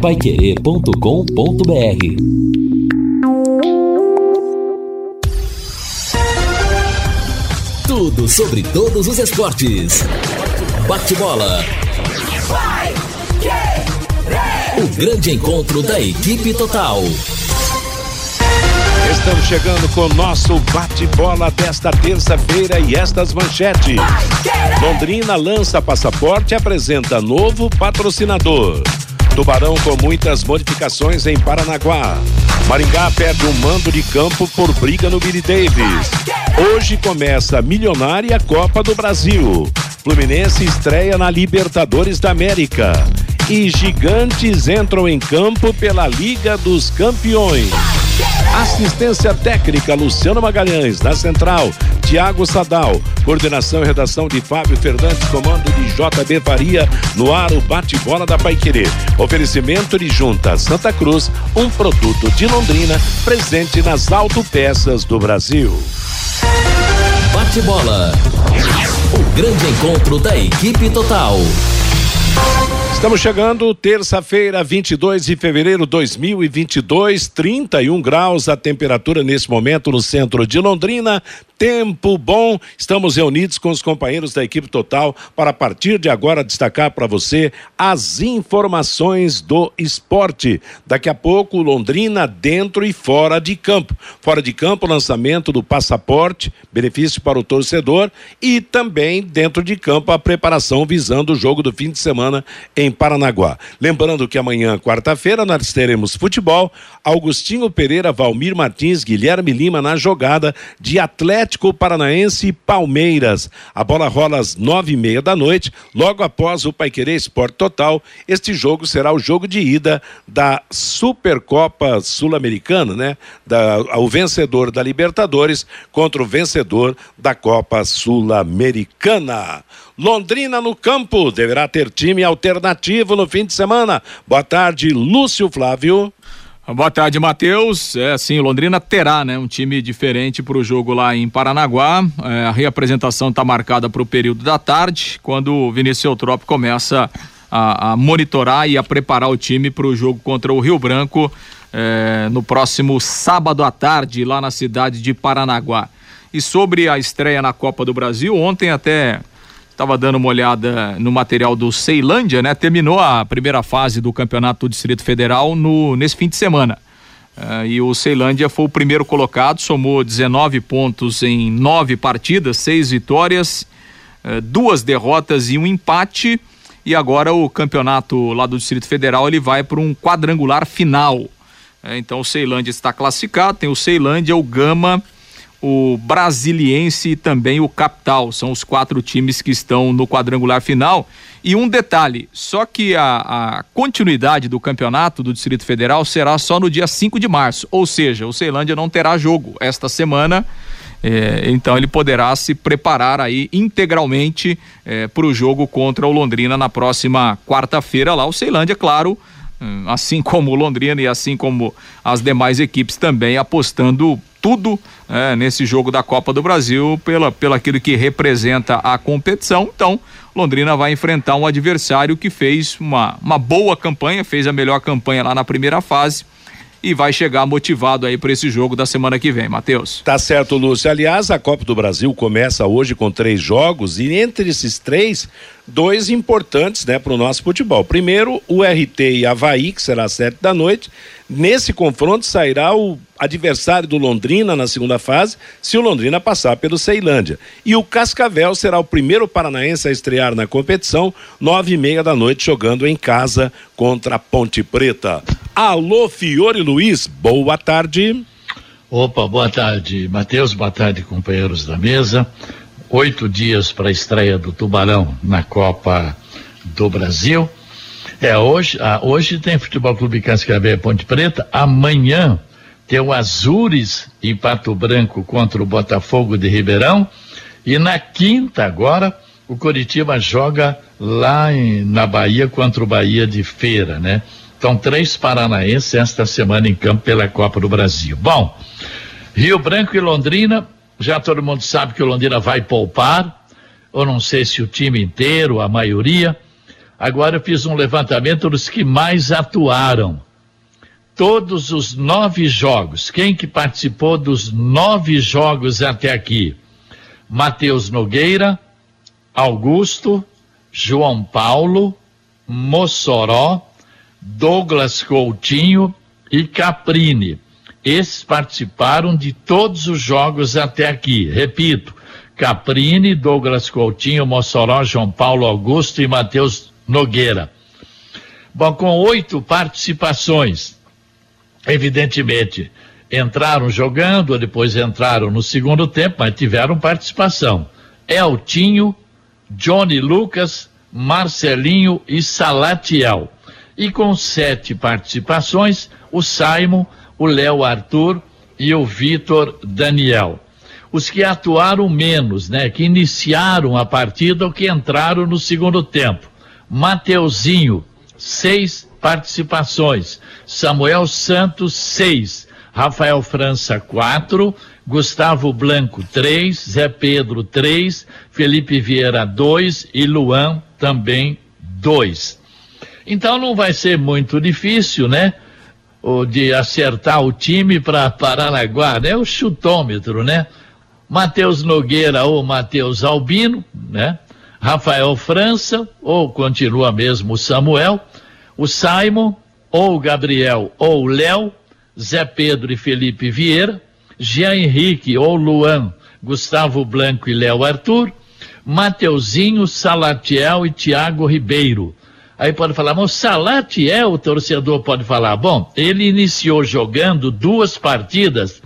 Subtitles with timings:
[0.00, 0.90] Paiquerê.com.br
[7.86, 10.02] Tudo sobre todos os esportes.
[10.88, 11.62] Bate-bola.
[14.78, 17.02] O grande encontro da equipe total.
[19.10, 23.96] Estamos chegando com o nosso bate-bola desta terça-feira e estas manchetes.
[24.80, 28.82] Londrina lança passaporte e apresenta novo patrocinador.
[29.34, 32.18] Tubarão com muitas modificações em Paranaguá.
[32.68, 36.10] Maringá perde um mando de campo por briga no Billy Davis.
[36.58, 39.68] Hoje começa a milionária Copa do Brasil.
[40.02, 42.92] Fluminense estreia na Libertadores da América.
[43.48, 47.99] E gigantes entram em campo pela Liga dos Campeões.
[48.54, 51.70] Assistência técnica Luciano Magalhães, na central,
[52.06, 57.60] Tiago Sadal, coordenação e redação de Fábio Fernandes, comando de JB Faria, no ar o
[57.60, 58.86] bate-bola da Paiquerê.
[59.18, 65.80] Oferecimento de Junta Santa Cruz, um produto de Londrina, presente nas autopeças do Brasil.
[67.32, 68.12] Bate-bola.
[69.14, 71.38] O grande encontro da equipe total.
[73.00, 80.02] Estamos chegando terça-feira, 22 de fevereiro de 2022, 31 graus a temperatura nesse momento no
[80.02, 81.22] centro de Londrina.
[81.60, 86.42] Tempo bom, estamos reunidos com os companheiros da equipe total para a partir de agora
[86.42, 90.58] destacar para você as informações do esporte.
[90.86, 93.94] Daqui a pouco, Londrina dentro e fora de campo.
[94.22, 100.12] Fora de campo, lançamento do passaporte, benefício para o torcedor e também dentro de campo
[100.12, 102.42] a preparação visando o jogo do fim de semana
[102.74, 103.58] em Paranaguá.
[103.78, 106.72] Lembrando que amanhã, quarta-feira, nós teremos futebol.
[107.04, 113.50] Augustinho Pereira, Valmir Martins, Guilherme Lima na jogada de Atlético Paranaense e Palmeiras.
[113.74, 118.02] A bola rola às nove e meia da noite, logo após o Paiquerê Esporte Total.
[118.26, 123.16] Este jogo será o jogo de ida da Supercopa Sul-Americana, né?
[123.46, 129.64] Da, o vencedor da Libertadores contra o vencedor da Copa Sul-Americana.
[129.98, 134.02] Londrina no campo deverá ter time alternativo no fim de semana.
[134.26, 136.12] Boa tarde, Lúcio Flávio.
[136.74, 137.96] Boa tarde, Matheus.
[137.96, 142.04] É, sim, Londrina terá, né, um time diferente para o jogo lá em Paranaguá.
[142.22, 147.10] É, a reapresentação está marcada para o período da tarde, quando o Vinícius Eutrópio começa
[147.50, 151.32] a, a, monitorar e a preparar o time para o jogo contra o Rio Branco
[151.72, 155.88] é, no próximo sábado à tarde, lá na cidade de Paranaguá.
[156.32, 159.20] E sobre a estreia na Copa do Brasil, ontem até
[159.80, 162.54] Estava dando uma olhada no material do Ceilândia, né?
[162.54, 166.76] Terminou a primeira fase do Campeonato do Distrito Federal no, nesse fim de semana.
[167.34, 172.90] Uh, e o Ceilândia foi o primeiro colocado, somou 19 pontos em nove partidas, seis
[172.90, 173.66] vitórias,
[174.22, 176.38] uh, duas derrotas e um empate.
[176.84, 181.20] E agora o campeonato lá do Distrito Federal ele vai para um quadrangular final.
[181.20, 185.02] Uh, então o Ceilândia está classificado, tem o Ceilândia, o Gama
[185.62, 188.32] o Brasiliense e também o Capital.
[188.32, 191.08] São os quatro times que estão no quadrangular final.
[191.42, 196.58] E um detalhe: só que a, a, continuidade do campeonato do Distrito Federal será só
[196.58, 197.68] no dia 5 de março.
[197.70, 200.46] Ou seja, o Ceilândia não terá jogo esta semana.
[201.02, 206.58] É, então ele poderá se preparar aí integralmente é, para o jogo contra o Londrina
[206.58, 208.26] na próxima quarta-feira lá.
[208.26, 209.16] O Ceilândia, claro,
[209.58, 214.78] hum, assim como o Londrina e assim como as demais equipes também apostando tudo
[215.08, 219.70] é, nesse jogo da Copa do Brasil pela, pela aquilo que representa a competição.
[219.74, 220.00] Então,
[220.34, 225.22] Londrina vai enfrentar um adversário que fez uma, uma boa campanha, fez a melhor campanha
[225.22, 226.24] lá na primeira fase
[226.82, 230.00] e vai chegar motivado aí para esse jogo da semana que vem, Matheus.
[230.02, 230.90] Tá certo, Lúcio.
[230.90, 235.28] Aliás, a Copa do Brasil começa hoje com três jogos e entre esses três
[235.70, 237.84] dois importantes né, para o nosso futebol.
[237.84, 240.90] Primeiro, o RT e Havaí, que será às sete da noite.
[241.28, 246.76] Nesse confronto sairá o adversário do Londrina na segunda fase, se o Londrina passar pelo
[246.76, 247.38] Ceilândia.
[247.64, 252.16] E o Cascavel será o primeiro paranaense a estrear na competição, nove e meia da
[252.16, 255.22] noite, jogando em casa contra a Ponte Preta.
[255.54, 258.24] Alô, Fiore Luiz, boa tarde.
[258.90, 262.26] Opa, boa tarde, Matheus, boa tarde, companheiros da mesa
[262.90, 266.16] oito dias para a estreia do Tubarão na Copa
[266.64, 267.48] do Brasil.
[268.20, 272.38] É, hoje, ah, hoje tem Futebol Clube Cascavel Ponte Preta, amanhã
[272.88, 277.06] tem o Azures em Pato Branco contra o Botafogo de Ribeirão
[277.64, 279.16] e na quinta agora
[279.46, 284.22] o Coritiba joga lá em, na Bahia contra o Bahia de Feira, né?
[284.58, 288.16] Então, três paranaenses esta semana em campo pela Copa do Brasil.
[288.16, 288.54] Bom,
[289.34, 290.68] Rio Branco e Londrina
[291.00, 293.46] já todo mundo sabe que o Londrina vai poupar,
[293.90, 296.38] ou não sei se o time inteiro, a maioria.
[296.98, 300.20] Agora eu fiz um levantamento dos que mais atuaram.
[301.16, 303.10] Todos os nove jogos.
[303.10, 306.54] Quem que participou dos nove jogos até aqui?
[307.28, 308.58] Matheus Nogueira,
[309.34, 310.22] Augusto,
[310.70, 311.96] João Paulo,
[312.46, 313.66] Mossoró,
[314.20, 315.94] Douglas Coutinho
[316.30, 317.38] e Caprini.
[317.84, 321.30] Esses participaram de todos os jogos até aqui.
[321.30, 321.94] Repito,
[322.36, 327.50] Caprini, Douglas Coutinho, Mossoró, João Paulo Augusto e Matheus Nogueira.
[328.52, 330.76] Bom, com oito participações,
[331.66, 332.70] evidentemente,
[333.10, 337.68] entraram jogando, depois entraram no segundo tempo, mas tiveram participação.
[338.06, 338.94] Eltinho,
[339.50, 343.32] Johnny Lucas, Marcelinho e Salatiel.
[343.76, 346.84] E com sete participações, o Simon,
[347.20, 348.22] o Léo Arthur
[348.58, 350.40] e o Vitor Daniel.
[350.90, 356.30] Os que atuaram menos, né, que iniciaram a partida ou que entraram no segundo tempo.
[356.68, 357.84] Mateuzinho,
[358.16, 360.18] seis participações.
[360.46, 362.48] Samuel Santos, seis.
[362.72, 364.54] Rafael França, quatro.
[364.86, 366.70] Gustavo Blanco, três.
[366.70, 368.06] Zé Pedro, três.
[368.30, 369.86] Felipe Vieira, dois.
[369.92, 372.40] E Luan, também, dois.
[373.06, 375.34] Então não vai ser muito difícil, né?
[376.02, 379.16] O de acertar o time para Paranaguá, né?
[379.16, 380.46] O chutômetro, né?
[381.08, 384.18] Matheus Nogueira ou Matheus Albino, né?
[384.60, 387.98] Rafael França, ou continua mesmo o Samuel,
[388.56, 389.34] o Simon,
[389.70, 391.52] ou Gabriel, ou Léo,
[391.98, 393.80] Zé Pedro e Felipe Vieira,
[394.18, 395.92] Jean Henrique ou Luan,
[396.22, 398.12] Gustavo Blanco e Léo Arthur,
[398.64, 401.94] Mateuzinho, Salatiel e Tiago Ribeiro.
[402.40, 407.76] Aí pode falar, mas o Salatiel, o torcedor pode falar, bom, ele iniciou jogando duas
[407.76, 408.62] partidas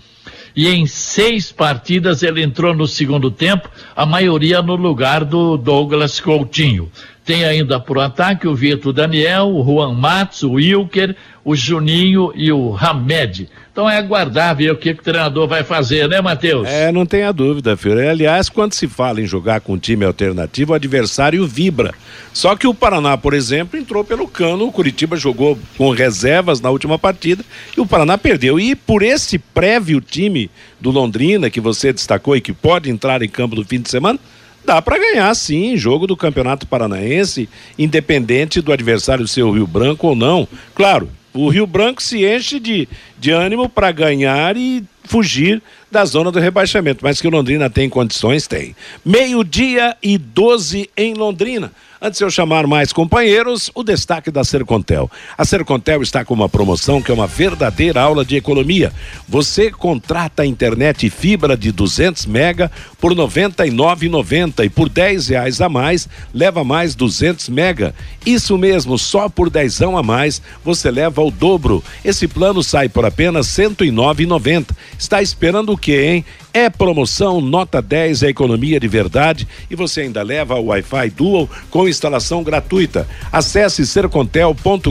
[0.55, 6.21] e em seis partidas ele entrou no segundo tempo, a maioria no lugar do Douglas
[6.21, 6.89] Coutinho.
[7.25, 12.53] Tem ainda por ataque o Vitor Daniel, o Juan Matos, o Wilker, o Juninho e
[12.53, 13.49] o Hamed.
[13.73, 16.69] Então é aguardar ver o que, que o treinador vai fazer, né, Matheus?
[16.69, 18.09] É, não tenha dúvida, filho.
[18.09, 21.93] Aliás, quando se fala em jogar com time alternativo, o adversário vibra.
[22.33, 26.71] Só que o Paraná, por exemplo, entrou pelo cano, o Curitiba jogou com reservas na
[26.71, 27.45] última partida
[27.77, 28.61] e o Paraná perdeu.
[28.61, 30.51] E por esse prévio time
[30.81, 34.21] do Londrina, que você destacou e que pode entrar em campo no fim de semana,
[34.65, 40.09] dá para ganhar sim jogo do Campeonato Paranaense, independente do adversário ser o Rio Branco
[40.09, 40.49] ou não.
[40.75, 42.89] Claro, o Rio Branco se enche de,
[43.19, 47.89] de ânimo para ganhar e fugir da zona do rebaixamento, mas que o Londrina tem
[47.89, 48.75] condições, tem.
[49.05, 51.73] Meio-dia e 12 em Londrina.
[52.07, 55.11] Antes de eu chamar mais companheiros, o destaque da Sercontel.
[55.39, 58.93] A Sercontel está com uma promoção que é uma verdadeira aula de economia.
[59.27, 62.71] Você contrata a internet fibra de 200 mega
[63.01, 67.95] por R$ 99,90 e por 10 reais a mais leva mais 200 mega.
[68.27, 71.83] Isso mesmo, só por dezão a mais você leva o dobro.
[72.05, 74.77] Esse plano sai por apenas R$ 109,90.
[74.99, 76.25] Está esperando o quê, hein?
[76.57, 81.51] É promoção nota 10, é economia de verdade e você ainda leva o Wi-Fi Dual
[81.69, 83.09] com instalação gratuita.
[83.33, 84.89] Acesse sercontel.com.br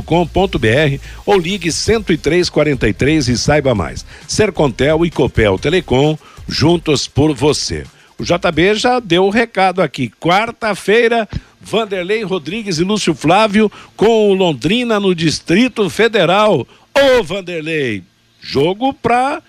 [1.26, 4.06] ou ligue 10343 e saiba mais.
[4.28, 6.18] Sercontel e Copel Telecom,
[6.50, 7.86] juntos por você.
[8.20, 10.12] O JB já deu o recado aqui.
[10.20, 11.30] Quarta-feira,
[11.62, 16.68] Vanderlei Rodrigues e Lúcio Flávio com o Londrina no Distrito Federal.
[16.94, 18.04] Ô Vanderlei,
[18.42, 19.42] jogo para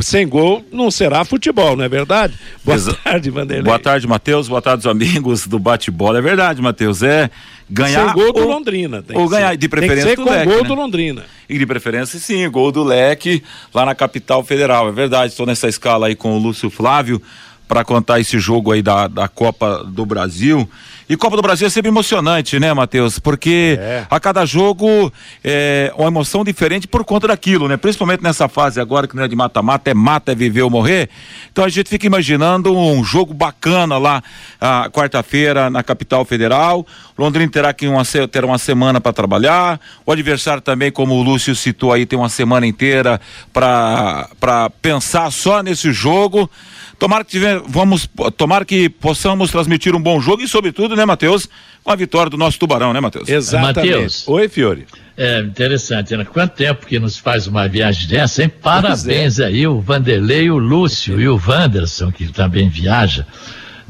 [0.00, 2.34] sem gol não será futebol, não é verdade?
[2.64, 3.64] Boa Exa tarde, Vanderlei.
[3.64, 4.48] Boa tarde, Matheus.
[4.48, 6.18] Boa tarde, os amigos do bate-bola.
[6.18, 7.02] É verdade, Matheus.
[7.02, 7.30] É
[7.68, 8.06] ganhar.
[8.06, 9.04] Sem gol do Londrina.
[9.14, 9.56] ou ganhar, ser.
[9.56, 10.68] de preferência tem que ser com leque, gol né?
[10.68, 11.24] do Londrina.
[11.48, 14.88] E de preferência, sim, gol do leque lá na capital federal.
[14.88, 15.32] É verdade.
[15.32, 17.20] Estou nessa escala aí com o Lúcio Flávio
[17.66, 20.68] para contar esse jogo aí da, da Copa do Brasil.
[21.08, 23.18] E Copa do Brasil é sempre emocionante, né, Matheus?
[23.18, 24.06] Porque é.
[24.08, 27.76] a cada jogo é uma emoção diferente por conta daquilo, né?
[27.76, 31.10] Principalmente nessa fase agora que não é de mata-mata, é mata, é viver ou morrer.
[31.50, 34.22] Então a gente fica imaginando um jogo bacana lá,
[34.92, 36.86] quarta-feira, na capital federal.
[37.18, 39.80] Londrina terá que uma, ter uma semana para trabalhar.
[40.06, 43.20] O adversário também, como o Lúcio citou aí, tem uma semana inteira
[43.52, 46.48] para pensar só nesse jogo.
[47.02, 51.48] Tomara que tiver, vamos, tomara que possamos transmitir um bom jogo e, sobretudo, né, Matheus,
[51.82, 53.28] com a vitória do nosso Tubarão, né, Matheus?
[53.28, 53.90] Exatamente.
[53.90, 54.86] Mateus, Oi, Fiore.
[55.16, 56.24] É interessante, né?
[56.24, 58.48] Quanto tempo que nos faz uma viagem dessa, hein?
[58.48, 59.46] Parabéns é.
[59.46, 63.26] aí, o Vanderlei, o Lúcio e o Wanderson, que também viaja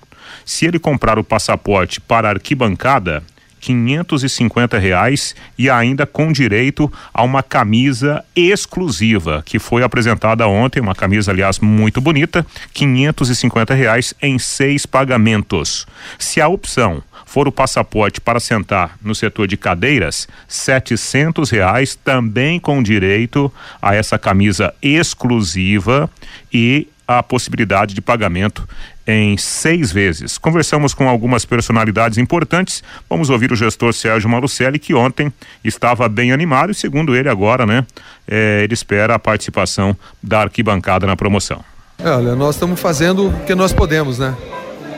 [0.46, 3.22] Se ele comprar o passaporte para arquibancada,
[3.62, 10.96] 550 reais e ainda com direito a uma camisa exclusiva que foi apresentada ontem, uma
[10.96, 15.86] camisa aliás muito bonita, 550 reais em seis pagamentos.
[16.18, 22.60] Se a opção for o passaporte para sentar no setor de cadeiras, setecentos reais também
[22.60, 23.52] com direito
[23.82, 26.10] a essa camisa exclusiva
[26.52, 26.88] e
[27.20, 28.68] a possibilidade de pagamento
[29.06, 30.38] em seis vezes.
[30.38, 32.84] Conversamos com algumas personalidades importantes.
[33.10, 35.32] Vamos ouvir o gestor Sérgio Malucelli, que ontem
[35.64, 37.86] estava bem animado e, segundo ele, agora, né,
[38.28, 41.64] é, ele espera a participação da arquibancada na promoção.
[41.98, 44.36] É, olha, nós estamos fazendo o que nós podemos, né?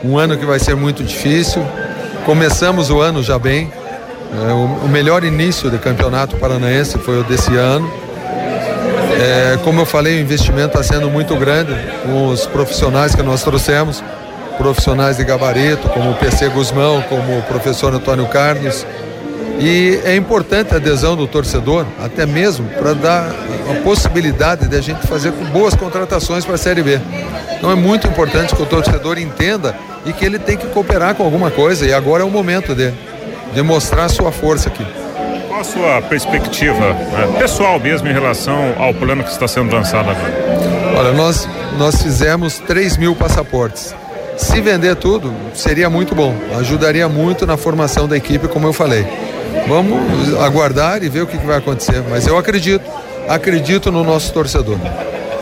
[0.02, 1.64] Um ano que vai ser muito difícil.
[2.24, 3.70] Começamos o ano já bem.
[4.32, 8.04] É, o, o melhor início do campeonato paranaense foi o desse ano
[9.24, 13.42] é, como eu falei, o investimento está sendo muito grande com os profissionais que nós
[13.42, 14.02] trouxemos,
[14.58, 18.86] profissionais de gabarito, como o PC Guzmão, como o professor Antônio Carlos,
[19.58, 23.30] E é importante a adesão do torcedor, até mesmo para dar
[23.70, 27.00] a possibilidade de a gente fazer boas contratações para a Série B.
[27.56, 31.22] Então é muito importante que o torcedor entenda e que ele tem que cooperar com
[31.22, 31.86] alguma coisa.
[31.86, 32.92] E agora é o momento de,
[33.54, 34.84] de mostrar a sua força aqui.
[35.54, 40.10] Qual a sua perspectiva né, pessoal mesmo em relação ao plano que está sendo lançado
[40.10, 40.34] agora?
[40.98, 43.94] Olha, nós, nós fizemos 3 mil passaportes.
[44.36, 46.34] Se vender tudo, seria muito bom.
[46.58, 49.06] Ajudaria muito na formação da equipe, como eu falei.
[49.68, 52.02] Vamos aguardar e ver o que, que vai acontecer.
[52.10, 52.84] Mas eu acredito,
[53.28, 54.78] acredito no nosso torcedor.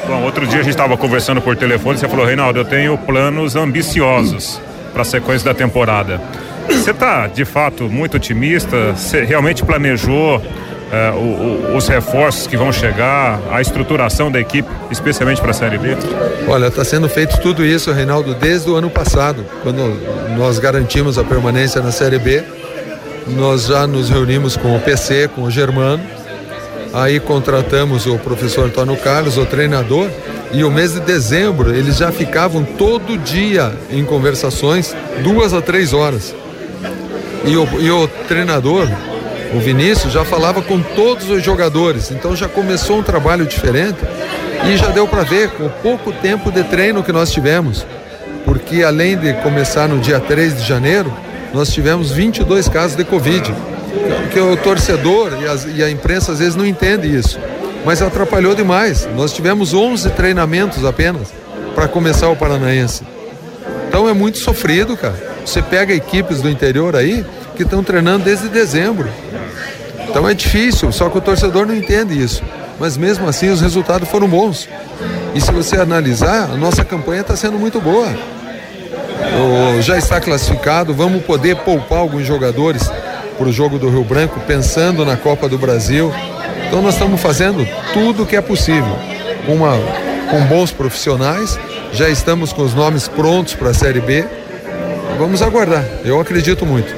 [0.06, 3.56] Bom, outro dia a gente estava conversando por telefone, você falou, Reinaldo, eu tenho planos
[3.56, 4.60] ambiciosos
[4.92, 6.20] para a sequência da temporada.
[6.68, 8.92] Você está, de fato, muito otimista?
[8.92, 10.42] Você realmente planejou
[10.90, 15.54] é, o, o, os reforços que vão chegar, a estruturação da equipe, especialmente para a
[15.54, 15.96] Série B?
[16.48, 19.78] Olha, está sendo feito tudo isso, Reinaldo, desde o ano passado, quando
[20.36, 22.44] nós garantimos a permanência na Série B
[23.26, 26.02] nós já nos reunimos com o PC, com o Germano,
[26.92, 30.08] aí contratamos o professor Antônio Carlos, o treinador,
[30.52, 35.92] e o mês de dezembro eles já ficavam todo dia em conversações, duas a três
[35.92, 36.34] horas.
[37.44, 38.88] E o, e o treinador,
[39.54, 43.98] o Vinícius, já falava com todos os jogadores, então já começou um trabalho diferente
[44.64, 47.84] e já deu para ver com o pouco tempo de treino que nós tivemos,
[48.44, 51.12] porque além de começar no dia 3 de janeiro,
[51.52, 53.54] nós tivemos 22 casos de Covid.
[54.32, 57.38] Que o torcedor e, as, e a imprensa às vezes não entende isso.
[57.84, 59.06] Mas atrapalhou demais.
[59.14, 61.28] Nós tivemos 11 treinamentos apenas
[61.74, 63.02] para começar o Paranaense.
[63.88, 65.31] Então é muito sofrido, cara.
[65.44, 67.24] Você pega equipes do interior aí
[67.56, 69.08] que estão treinando desde dezembro.
[70.08, 72.42] Então é difícil, só que o torcedor não entende isso.
[72.78, 74.68] Mas mesmo assim os resultados foram bons.
[75.34, 78.08] E se você analisar, a nossa campanha está sendo muito boa
[79.80, 82.88] já está classificado, vamos poder poupar alguns jogadores
[83.36, 86.12] para o jogo do Rio Branco, pensando na Copa do Brasil.
[86.66, 88.96] Então nós estamos fazendo tudo o que é possível,
[89.48, 89.76] uma,
[90.30, 91.58] com bons profissionais,
[91.92, 94.24] já estamos com os nomes prontos para a Série B.
[95.22, 96.96] Vamos aguardar, eu acredito muito.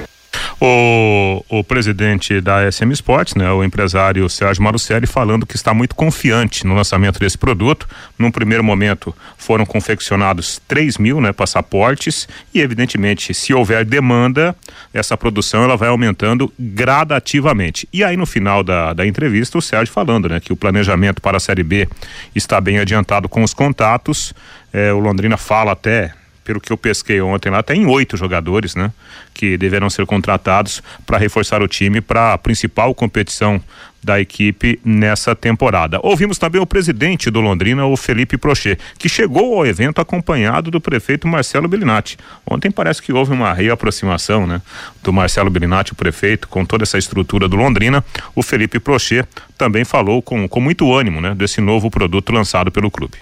[0.58, 5.94] O, o presidente da SM Sports, né, o empresário Sérgio Marucelli, falando que está muito
[5.94, 7.86] confiante no lançamento desse produto.
[8.18, 14.56] Num primeiro momento foram confeccionados 3 mil né, passaportes e, evidentemente, se houver demanda,
[14.94, 17.86] essa produção ela vai aumentando gradativamente.
[17.92, 21.36] E aí, no final da, da entrevista, o Sérgio falando né, que o planejamento para
[21.36, 21.86] a Série B
[22.34, 24.32] está bem adiantado com os contatos.
[24.72, 28.92] É, o Londrina fala até pelo que eu pesquei ontem lá, tem oito jogadores, né?
[29.32, 33.60] Que deverão ser contratados para reforçar o time para a principal competição
[34.04, 35.98] da equipe nessa temporada.
[36.02, 40.80] Ouvimos também o presidente do Londrina, o Felipe Prochet, que chegou ao evento acompanhado do
[40.80, 42.18] prefeito Marcelo Bellinati.
[42.46, 44.60] Ontem parece que houve uma reaproximação, né?
[45.02, 48.04] Do Marcelo Bellinati, o prefeito, com toda essa estrutura do Londrina.
[48.34, 49.26] O Felipe Prochet
[49.56, 51.34] também falou com, com muito ânimo, né?
[51.34, 53.16] Desse novo produto lançado pelo clube.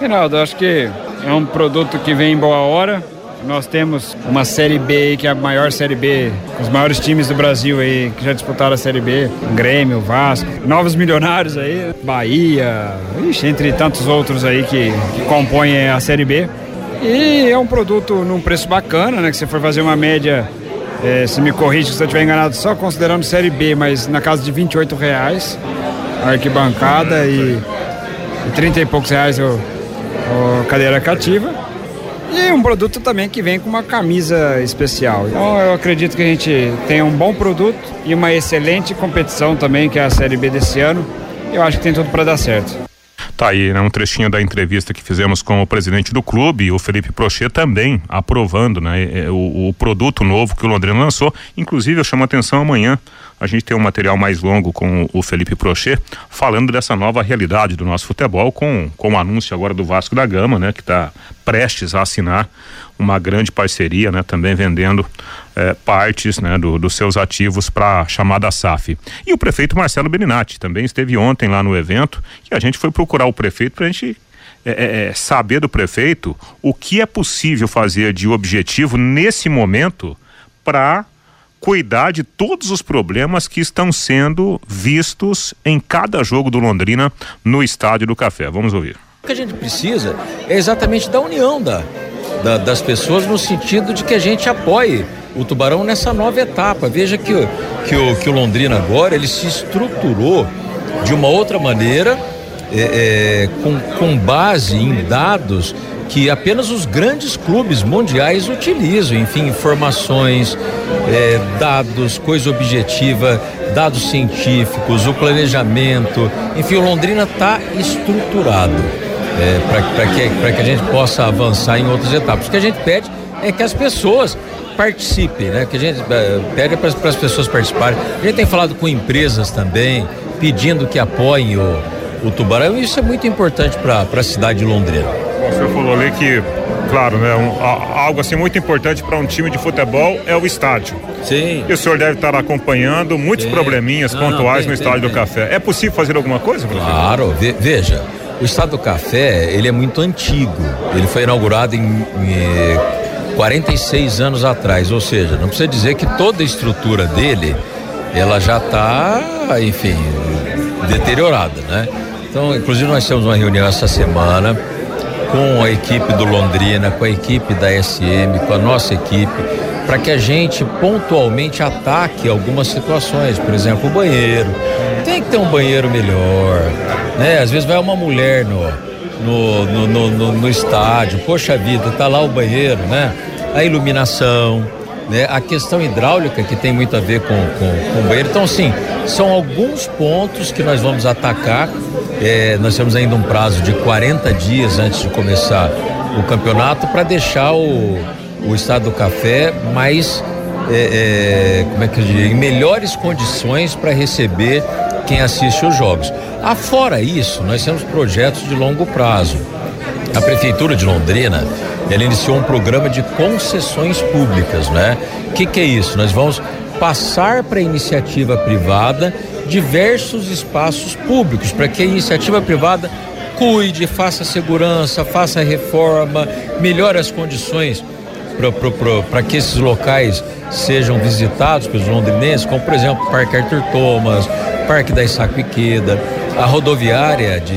[0.00, 0.88] Rinaldo, acho que
[1.26, 3.02] é um produto que vem em boa hora.
[3.46, 7.34] Nós temos uma Série B que é a maior Série B, os maiores times do
[7.34, 12.94] Brasil aí que já disputaram a Série B, Grêmio, Vasco, novos milionários aí, Bahia,
[13.28, 16.48] ixi, entre tantos outros aí que, que compõem a Série B.
[17.02, 19.30] E é um produto num preço bacana, né?
[19.30, 20.48] Que você for fazer uma média,
[21.04, 24.42] é, se me corrige se eu estiver enganado, só considerando Série B, mas na casa
[24.42, 25.58] de 28 reais
[26.24, 27.58] a arquibancada e,
[28.46, 29.60] e 30 e poucos reais o,
[30.68, 31.52] cadeira cativa.
[32.32, 35.28] E um produto também que vem com uma camisa especial.
[35.28, 39.88] Então eu acredito que a gente tem um bom produto e uma excelente competição também,
[39.88, 41.04] que é a Série B desse ano.
[41.52, 42.76] Eu acho que tem tudo para dar certo.
[43.36, 43.80] Tá aí, né?
[43.80, 48.00] Um trechinho da entrevista que fizemos com o presidente do clube, o Felipe Prochet, também
[48.08, 49.28] aprovando, né?
[49.28, 51.34] O, o produto novo que o Londrina lançou.
[51.56, 52.98] Inclusive, eu chamo a atenção amanhã
[53.38, 57.76] a gente tem um material mais longo com o Felipe Prochet falando dessa nova realidade
[57.76, 60.72] do nosso futebol com, com o anúncio agora do Vasco da Gama, né?
[60.72, 61.12] Que está
[61.44, 62.48] prestes a assinar
[62.98, 64.22] uma grande parceria, né?
[64.22, 65.04] Também vendendo
[65.56, 66.58] eh, partes, né?
[66.58, 68.98] Do, dos seus ativos para a chamada SAF.
[69.26, 72.90] E o prefeito Marcelo Beninati também esteve ontem lá no evento e a gente foi
[72.90, 74.16] procurar o prefeito para a gente
[74.64, 80.16] é, é, saber do prefeito o que é possível fazer de objetivo nesse momento
[80.64, 81.04] para
[81.60, 87.12] cuidar de todos os problemas que estão sendo vistos em cada jogo do Londrina
[87.44, 88.50] no Estádio do Café.
[88.50, 88.96] Vamos ouvir.
[89.22, 90.16] O que a gente precisa
[90.48, 91.82] é exatamente da união da,
[92.44, 95.04] da, das pessoas no sentido de que a gente apoie
[95.34, 96.88] o Tubarão nessa nova etapa.
[96.88, 97.32] Veja que,
[97.88, 100.46] que, o, que o Londrina agora ele se estruturou
[101.04, 102.18] de uma outra maneira,
[102.70, 105.74] é, é, com, com base em dados
[106.08, 110.56] que apenas os grandes clubes mundiais utilizam, enfim, informações,
[111.08, 113.40] eh, dados, coisa objetiva,
[113.74, 119.03] dados científicos, o planejamento, enfim, o Londrina está estruturado
[119.38, 119.60] é,
[119.94, 122.46] para que, que a gente possa avançar em outras etapas.
[122.46, 123.10] O que a gente pede
[123.42, 124.36] é que as pessoas
[124.76, 125.66] participem, né?
[125.70, 127.98] Que a gente é, pede para as pessoas participarem.
[128.20, 130.06] A gente tem falado com empresas também,
[130.40, 131.82] pedindo que apoiem o,
[132.24, 135.08] o Tubarão, e isso é muito importante para a cidade de Londrina.
[135.08, 136.42] O senhor falou ali que,
[136.90, 140.96] claro, né, um, algo assim muito importante para um time de futebol é o estádio.
[141.22, 141.64] Sim.
[141.68, 143.52] E o senhor deve estar acompanhando muitos Sim.
[143.52, 145.54] probleminhas não, pontuais não, no estádio do Café.
[145.54, 146.66] É possível fazer alguma coisa?
[146.66, 148.02] Claro, ve veja.
[148.40, 150.56] O Estado do Café, ele é muito antigo.
[150.94, 156.06] Ele foi inaugurado em, em 46 eh, anos atrás, ou seja, não precisa dizer que
[156.16, 157.54] toda a estrutura dele,
[158.14, 159.22] ela já está,
[159.60, 159.96] enfim,
[160.88, 161.88] deteriorada, né?
[162.28, 164.58] Então, inclusive nós temos uma reunião essa semana
[165.30, 169.32] com a equipe do Londrina, com a equipe da SM, com a nossa equipe,
[169.86, 174.50] para que a gente pontualmente ataque algumas situações, por exemplo, o banheiro.
[175.14, 176.60] Tem que ter um banheiro melhor,
[177.16, 177.38] né?
[177.38, 178.66] Às vezes vai uma mulher no,
[179.24, 183.14] no, no, no, no, estádio, poxa vida, tá lá o banheiro, né?
[183.54, 184.66] A iluminação,
[185.08, 185.24] né?
[185.30, 188.28] A questão hidráulica que tem muito a ver com, com, com o banheiro.
[188.28, 188.74] Então, assim,
[189.06, 191.68] são alguns pontos que nós vamos atacar.
[192.20, 195.70] É, nós temos ainda um prazo de 40 dias antes de começar
[196.18, 198.00] o campeonato para deixar o,
[198.48, 200.24] o estado do café mais
[200.70, 204.62] é, é, como é que eu diria, em melhores condições para receber
[205.04, 206.12] quem assiste os jogos.
[206.42, 209.38] Afora isso, nós temos projetos de longo prazo.
[210.14, 211.46] A Prefeitura de Londrina,
[211.90, 214.96] ela iniciou um programa de concessões públicas, né?
[215.28, 215.96] O que, que é isso?
[215.96, 216.40] Nós vamos
[216.78, 219.14] passar para a iniciativa privada
[219.46, 222.90] diversos espaços públicos, para que a iniciativa privada
[223.36, 226.28] cuide, faça segurança, faça reforma,
[226.60, 227.84] melhore as condições
[229.10, 234.28] para que esses locais sejam visitados pelos londrinenses, como por exemplo o Parque Arthur Thomas,
[234.66, 236.00] Parque da Isaac Piqueda,
[236.36, 237.54] a rodoviária de,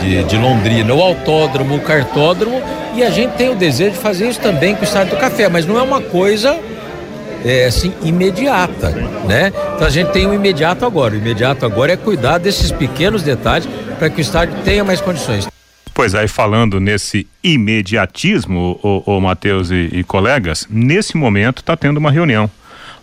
[0.00, 2.60] de, de, Londrina, o autódromo, o cartódromo,
[2.94, 5.48] e a gente tem o desejo de fazer isso também com o Estádio do Café,
[5.48, 6.58] mas não é uma coisa
[7.44, 8.90] é, assim, imediata,
[9.26, 9.52] né?
[9.74, 11.14] Então a gente tem o um imediato agora.
[11.14, 15.46] O imediato agora é cuidar desses pequenos detalhes para que o estádio tenha mais condições.
[15.94, 21.96] Pois aí, falando nesse imediatismo, o, o Matheus e, e, colegas, nesse momento está tendo
[21.96, 22.50] uma reunião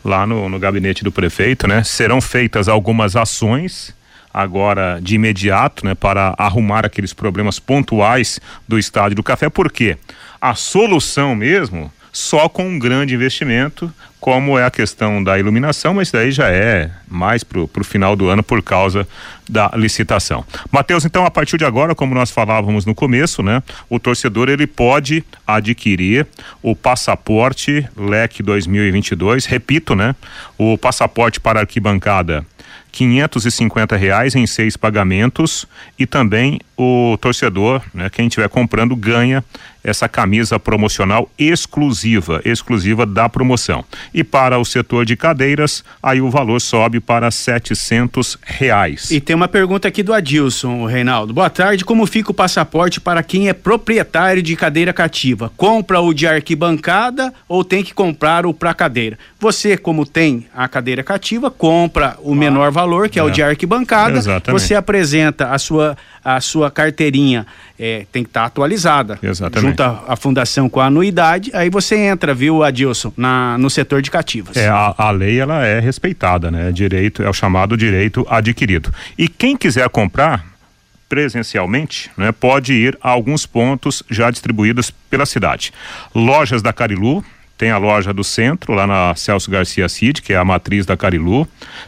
[0.03, 1.83] lá no, no gabinete do prefeito, né?
[1.83, 3.95] Serão feitas algumas ações
[4.33, 9.95] agora de imediato, né, para arrumar aqueles problemas pontuais do estádio do Café, porque
[10.41, 16.11] a solução mesmo só com um grande investimento, como é a questão da iluminação, mas
[16.11, 19.05] daí já é mais para o final do ano por causa
[19.49, 20.45] da licitação.
[20.71, 24.67] Matheus, então a partir de agora, como nós falávamos no começo, né, o torcedor ele
[24.67, 26.27] pode adquirir
[26.61, 30.15] o passaporte LEC 2022, repito, né,
[30.57, 32.45] o passaporte para arquibancada
[32.93, 35.65] quinhentos e reais em seis pagamentos
[35.97, 39.43] e também o torcedor, né, quem estiver comprando ganha
[39.83, 43.83] essa camisa promocional exclusiva, exclusiva da promoção.
[44.13, 49.11] E para o setor de cadeiras, aí o valor sobe para setecentos reais.
[49.11, 51.33] E tem uma pergunta aqui do Adilson, Reinaldo.
[51.33, 55.51] Boa tarde, como fica o passaporte para quem é proprietário de cadeira cativa?
[55.57, 59.17] Compra o de arquibancada ou tem que comprar o para cadeira?
[59.39, 63.43] Você, como tem a cadeira cativa, compra o menor valor, que é, é o de
[63.43, 64.17] arquibancada.
[64.17, 64.61] Exatamente.
[64.61, 67.45] Você apresenta a sua a sua carteirinha
[67.77, 69.19] é, tem que estar tá atualizada.
[69.21, 69.69] Exatamente.
[69.69, 74.11] Junta a fundação com a anuidade, aí você entra, viu, Adilson, na, no setor de
[74.11, 74.55] cativas.
[74.57, 76.71] É, a, a lei ela é respeitada, né?
[76.71, 78.93] Direito, é o chamado direito adquirido.
[79.17, 80.45] E quem quiser comprar,
[81.09, 85.71] presencialmente, né, pode ir a alguns pontos já distribuídos pela cidade.
[86.13, 87.23] Lojas da Carilu,
[87.57, 90.97] tem a loja do centro, lá na Celso Garcia Cid, que é a matriz da
[90.97, 91.47] Carilu.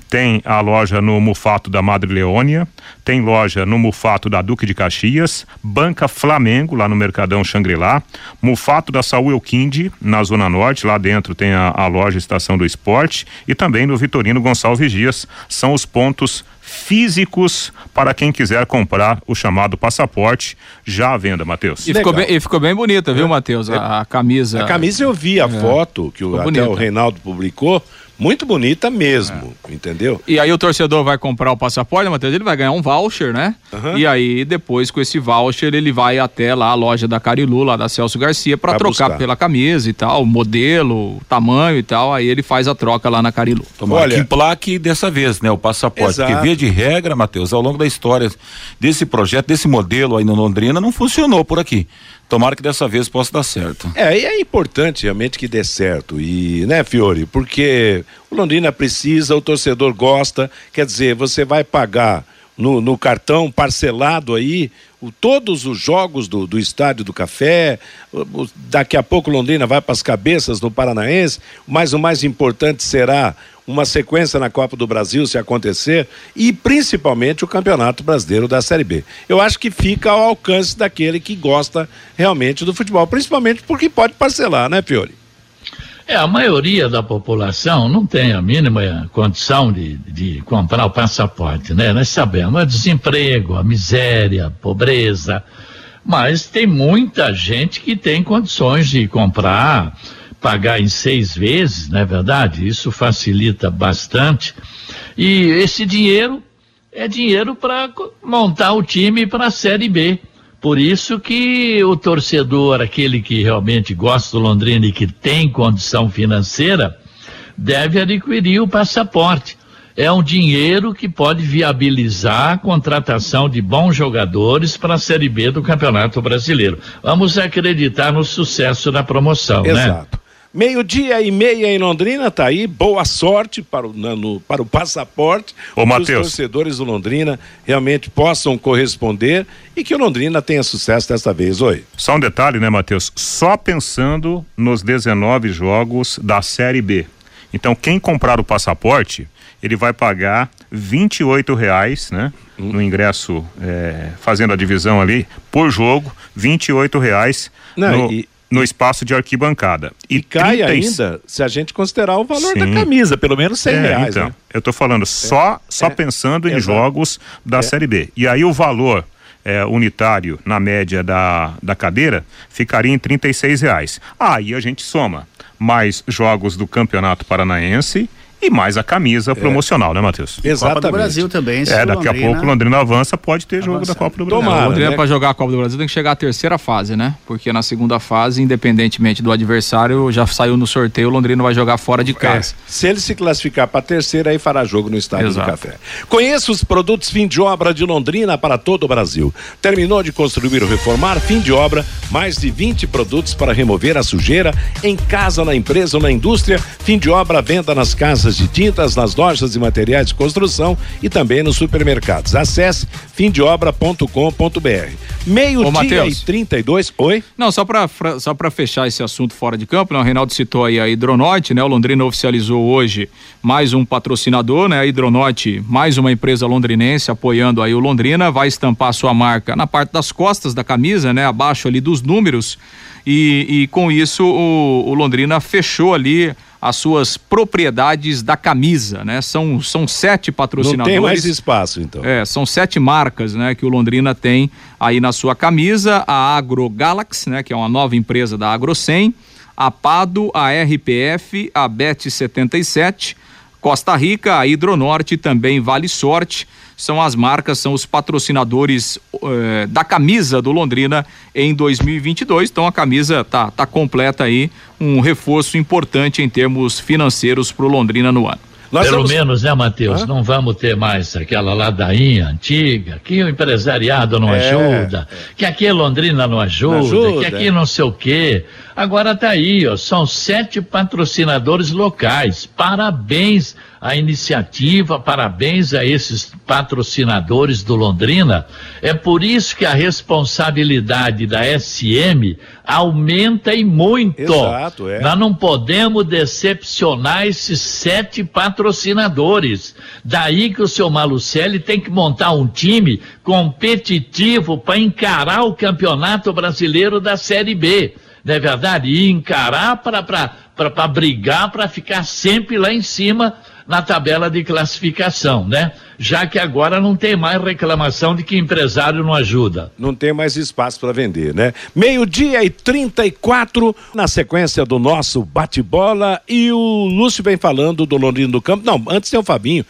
[0.09, 2.67] Tem a loja no Mufato da Madre Leônia.
[3.03, 5.45] Tem loja no Mufato da Duque de Caxias.
[5.63, 8.03] Banca Flamengo, lá no Mercadão Xangri-Lá.
[8.41, 10.85] Mufato da Saúl Elquinde, na Zona Norte.
[10.85, 13.25] Lá dentro tem a, a loja Estação do Esporte.
[13.47, 15.27] E também no Vitorino Gonçalves Dias.
[15.49, 21.87] São os pontos físicos para quem quiser comprar o chamado passaporte já à venda, Matheus.
[21.87, 23.27] E ficou, bem, e ficou bem bonita, viu, é.
[23.27, 23.69] Matheus?
[23.69, 24.63] A, a, camisa.
[24.63, 25.49] A camisa eu vi a é.
[25.49, 27.83] foto que o, até o Reinaldo publicou.
[28.17, 29.73] Muito bonita mesmo, é.
[29.73, 30.21] entendeu?
[30.27, 33.55] E aí o torcedor vai comprar o passaporte, Matheus, ele vai ganhar um voucher, né?
[33.73, 33.97] Uhum.
[33.97, 37.75] E aí depois com esse voucher ele vai até lá a loja da Carilu, lá
[37.75, 39.17] da Celso Garcia, para trocar buscar.
[39.17, 43.31] pela camisa e tal, modelo, tamanho e tal, aí ele faz a troca lá na
[43.31, 43.65] Carilu.
[43.77, 46.31] Tomara Olha, que plaque dessa vez, né, o passaporte, exato.
[46.31, 48.31] porque via de regra, Matheus, ao longo da história
[48.79, 51.87] desse projeto, desse modelo aí no Londrina, não funcionou por aqui
[52.27, 53.91] Tomara que dessa vez possa dar certo.
[53.95, 56.19] É, e é importante realmente que dê certo.
[56.19, 57.25] E, né, Fiore?
[57.25, 60.49] Porque o Londrina precisa, o torcedor gosta.
[60.73, 62.25] Quer dizer, você vai pagar
[62.57, 67.79] no, no cartão parcelado aí o, todos os jogos do, do Estádio do Café.
[68.11, 72.23] O, o, daqui a pouco Londrina vai para as cabeças no Paranaense, mas o mais
[72.23, 73.35] importante será
[73.67, 78.83] uma sequência na Copa do Brasil, se acontecer, e principalmente o Campeonato Brasileiro da Série
[78.83, 79.03] B.
[79.27, 84.13] Eu acho que fica ao alcance daquele que gosta realmente do futebol, principalmente porque pode
[84.13, 85.13] parcelar, né, Fiore?
[86.07, 91.73] É, a maioria da população não tem a mínima condição de, de comprar o passaporte,
[91.73, 91.91] né?
[91.93, 95.43] Nós sabemos, o desemprego, a miséria, a pobreza,
[96.05, 99.97] mas tem muita gente que tem condições de comprar,
[100.45, 102.67] pagar em seis vezes, não é verdade?
[102.67, 104.53] Isso facilita bastante.
[105.17, 106.43] E esse dinheiro
[106.91, 107.89] é dinheiro para
[108.23, 110.19] montar o time para a Série B.
[110.61, 116.11] Por isso que o torcedor, aquele que realmente gosta do Londrina e que tem condição
[116.11, 116.95] financeira,
[117.57, 119.57] deve adquirir o passaporte.
[119.97, 125.49] É um dinheiro que pode viabilizar a contratação de bons jogadores para a Série B
[125.49, 126.77] do Campeonato Brasileiro.
[127.01, 129.75] Vamos acreditar no sucesso da promoção, Exato.
[129.75, 129.85] né?
[129.85, 130.24] Exato.
[130.55, 132.65] Meio-dia e meia em Londrina, tá aí.
[132.65, 135.53] Boa sorte para o, no, para o passaporte.
[135.75, 141.09] Ô, que os torcedores do Londrina realmente possam corresponder e que o Londrina tenha sucesso
[141.09, 141.59] desta vez.
[141.61, 141.83] Oi.
[141.97, 143.11] Só um detalhe, né, Matheus?
[143.17, 147.05] Só pensando nos 19 jogos da Série B.
[147.53, 149.27] Então, quem comprar o passaporte,
[149.61, 152.31] ele vai pagar R$ reais, né?
[152.57, 152.71] Hum.
[152.71, 156.57] No ingresso, é, fazendo a divisão ali, por jogo, R$
[157.01, 159.91] reais Não, no, e- no espaço de arquibancada.
[160.09, 162.73] E, cai 30 e- ainda se a gente considerar o valor da Sim.
[162.73, 164.09] camisa, pelo menos 100 É, reais.
[164.15, 164.33] então, né?
[164.53, 167.61] eu tô falando só, só pensando em jogos da É.
[167.61, 168.09] Série B.
[168.15, 169.03] E aí o valor
[169.43, 174.01] é, unitário na média da, da cadeira ficaria em 36 reais.
[174.19, 175.27] Aí a gente soma
[175.59, 178.09] mais jogos do Campeonato Paranaense
[178.45, 180.39] e mais a camisa promocional, né, Matheus?
[180.59, 181.65] Copa do Brasil também.
[181.65, 184.43] se É, daqui a pouco o Londrina avança, pode ter jogo da Copa do Brasil.
[184.43, 184.65] Tomara.
[184.65, 184.95] o Londrina, né?
[184.95, 187.15] para jogar a Copa do Brasil, tem que chegar à terceira fase, né?
[187.25, 191.77] Porque na segunda fase, independentemente do adversário, já saiu no sorteio, o Londrina vai jogar
[191.77, 192.53] fora de casa.
[192.67, 195.45] Se ele se classificar para a terceira, aí fará jogo no Estádio Exato.
[195.45, 195.77] do Café.
[196.07, 199.33] Conheça os produtos fim de obra de Londrina para todo o Brasil.
[199.61, 204.03] Terminou de construir ou reformar, fim de obra, mais de 20 produtos para remover a
[204.03, 204.53] sujeira
[204.83, 206.59] em casa, na empresa ou na indústria.
[206.59, 211.09] Fim de obra, venda nas casas de tintas, nas lojas de materiais de construção e
[211.09, 212.35] também nos supermercados.
[212.35, 214.91] Acesse fimdeobra.com.br.
[215.25, 216.93] Meio-dia e 32.
[216.97, 217.23] Oi?
[217.37, 217.87] Não, só para
[218.19, 219.99] só fechar esse assunto fora de campo, né?
[219.99, 221.63] o Reinaldo citou aí a Hidronorte, né?
[221.63, 223.09] O Londrina oficializou hoje
[223.41, 224.79] mais um patrocinador, né?
[224.79, 229.65] A Hidronorte, mais uma empresa londrinense apoiando aí o Londrina, vai estampar sua marca na
[229.65, 231.25] parte das costas da camisa, né?
[231.25, 232.57] Abaixo ali dos números
[233.05, 236.33] e, e com isso o, o Londrina fechou ali
[236.65, 239.21] as suas propriedades da camisa, né?
[239.21, 240.91] São, são sete Não patrocinadores.
[240.91, 242.03] tem mais espaço, então.
[242.03, 244.49] É, são sete marcas, né, que o Londrina tem
[244.79, 249.13] aí na sua camisa, a Agro Galaxy, né, que é uma nova empresa da AgroSem,
[249.55, 253.15] a Pado, a RPF, a Bet 77,
[253.61, 256.47] Costa Rica, a Hidronorte também Vale Sorte.
[256.77, 262.49] São as marcas, são os patrocinadores eh, da camisa do Londrina em 2022.
[262.49, 267.69] Então a camisa tá, tá completa aí, um reforço importante em termos financeiros para o
[267.69, 268.39] Londrina no ano.
[268.71, 270.01] Nós Pelo vamos- menos, né, Matheus?
[270.01, 270.05] Hã?
[270.07, 275.07] Não vamos ter mais aquela ladainha antiga, que o empresariado não É, ajuda,
[275.37, 277.51] que aqui Londrina não ajuda, ajuda, que aqui é.
[277.51, 278.43] não sei o quê.
[278.75, 282.45] Agora tá aí, ó, são sete patrocinadores locais.
[282.45, 283.55] Parabéns
[283.85, 288.47] à iniciativa, parabéns a esses patrocinadores do Londrina.
[288.81, 294.23] É por isso que a responsabilidade da SM aumenta e muito.
[294.23, 295.01] Exato, é.
[295.01, 299.75] Nós não podemos decepcionar esses sete patrocinadores.
[300.03, 306.33] Daí que o seu Malucelli tem que montar um time competitivo para encarar o Campeonato
[306.33, 307.93] Brasileiro da Série B.
[308.23, 308.89] Não é verdade?
[308.89, 313.35] E encarar para brigar, para ficar sempre lá em cima
[313.67, 315.71] na tabela de classificação, né?
[315.97, 319.71] Já que agora não tem mais reclamação de que empresário não ajuda.
[319.79, 321.53] não tem mais espaço para vender, né?
[321.73, 328.31] Meio-dia e 34 na sequência do nosso bate-bola e o Lúcio vem falando do Londrina
[328.31, 328.65] do Campo.
[328.65, 329.65] Não, antes tem o Fabinho.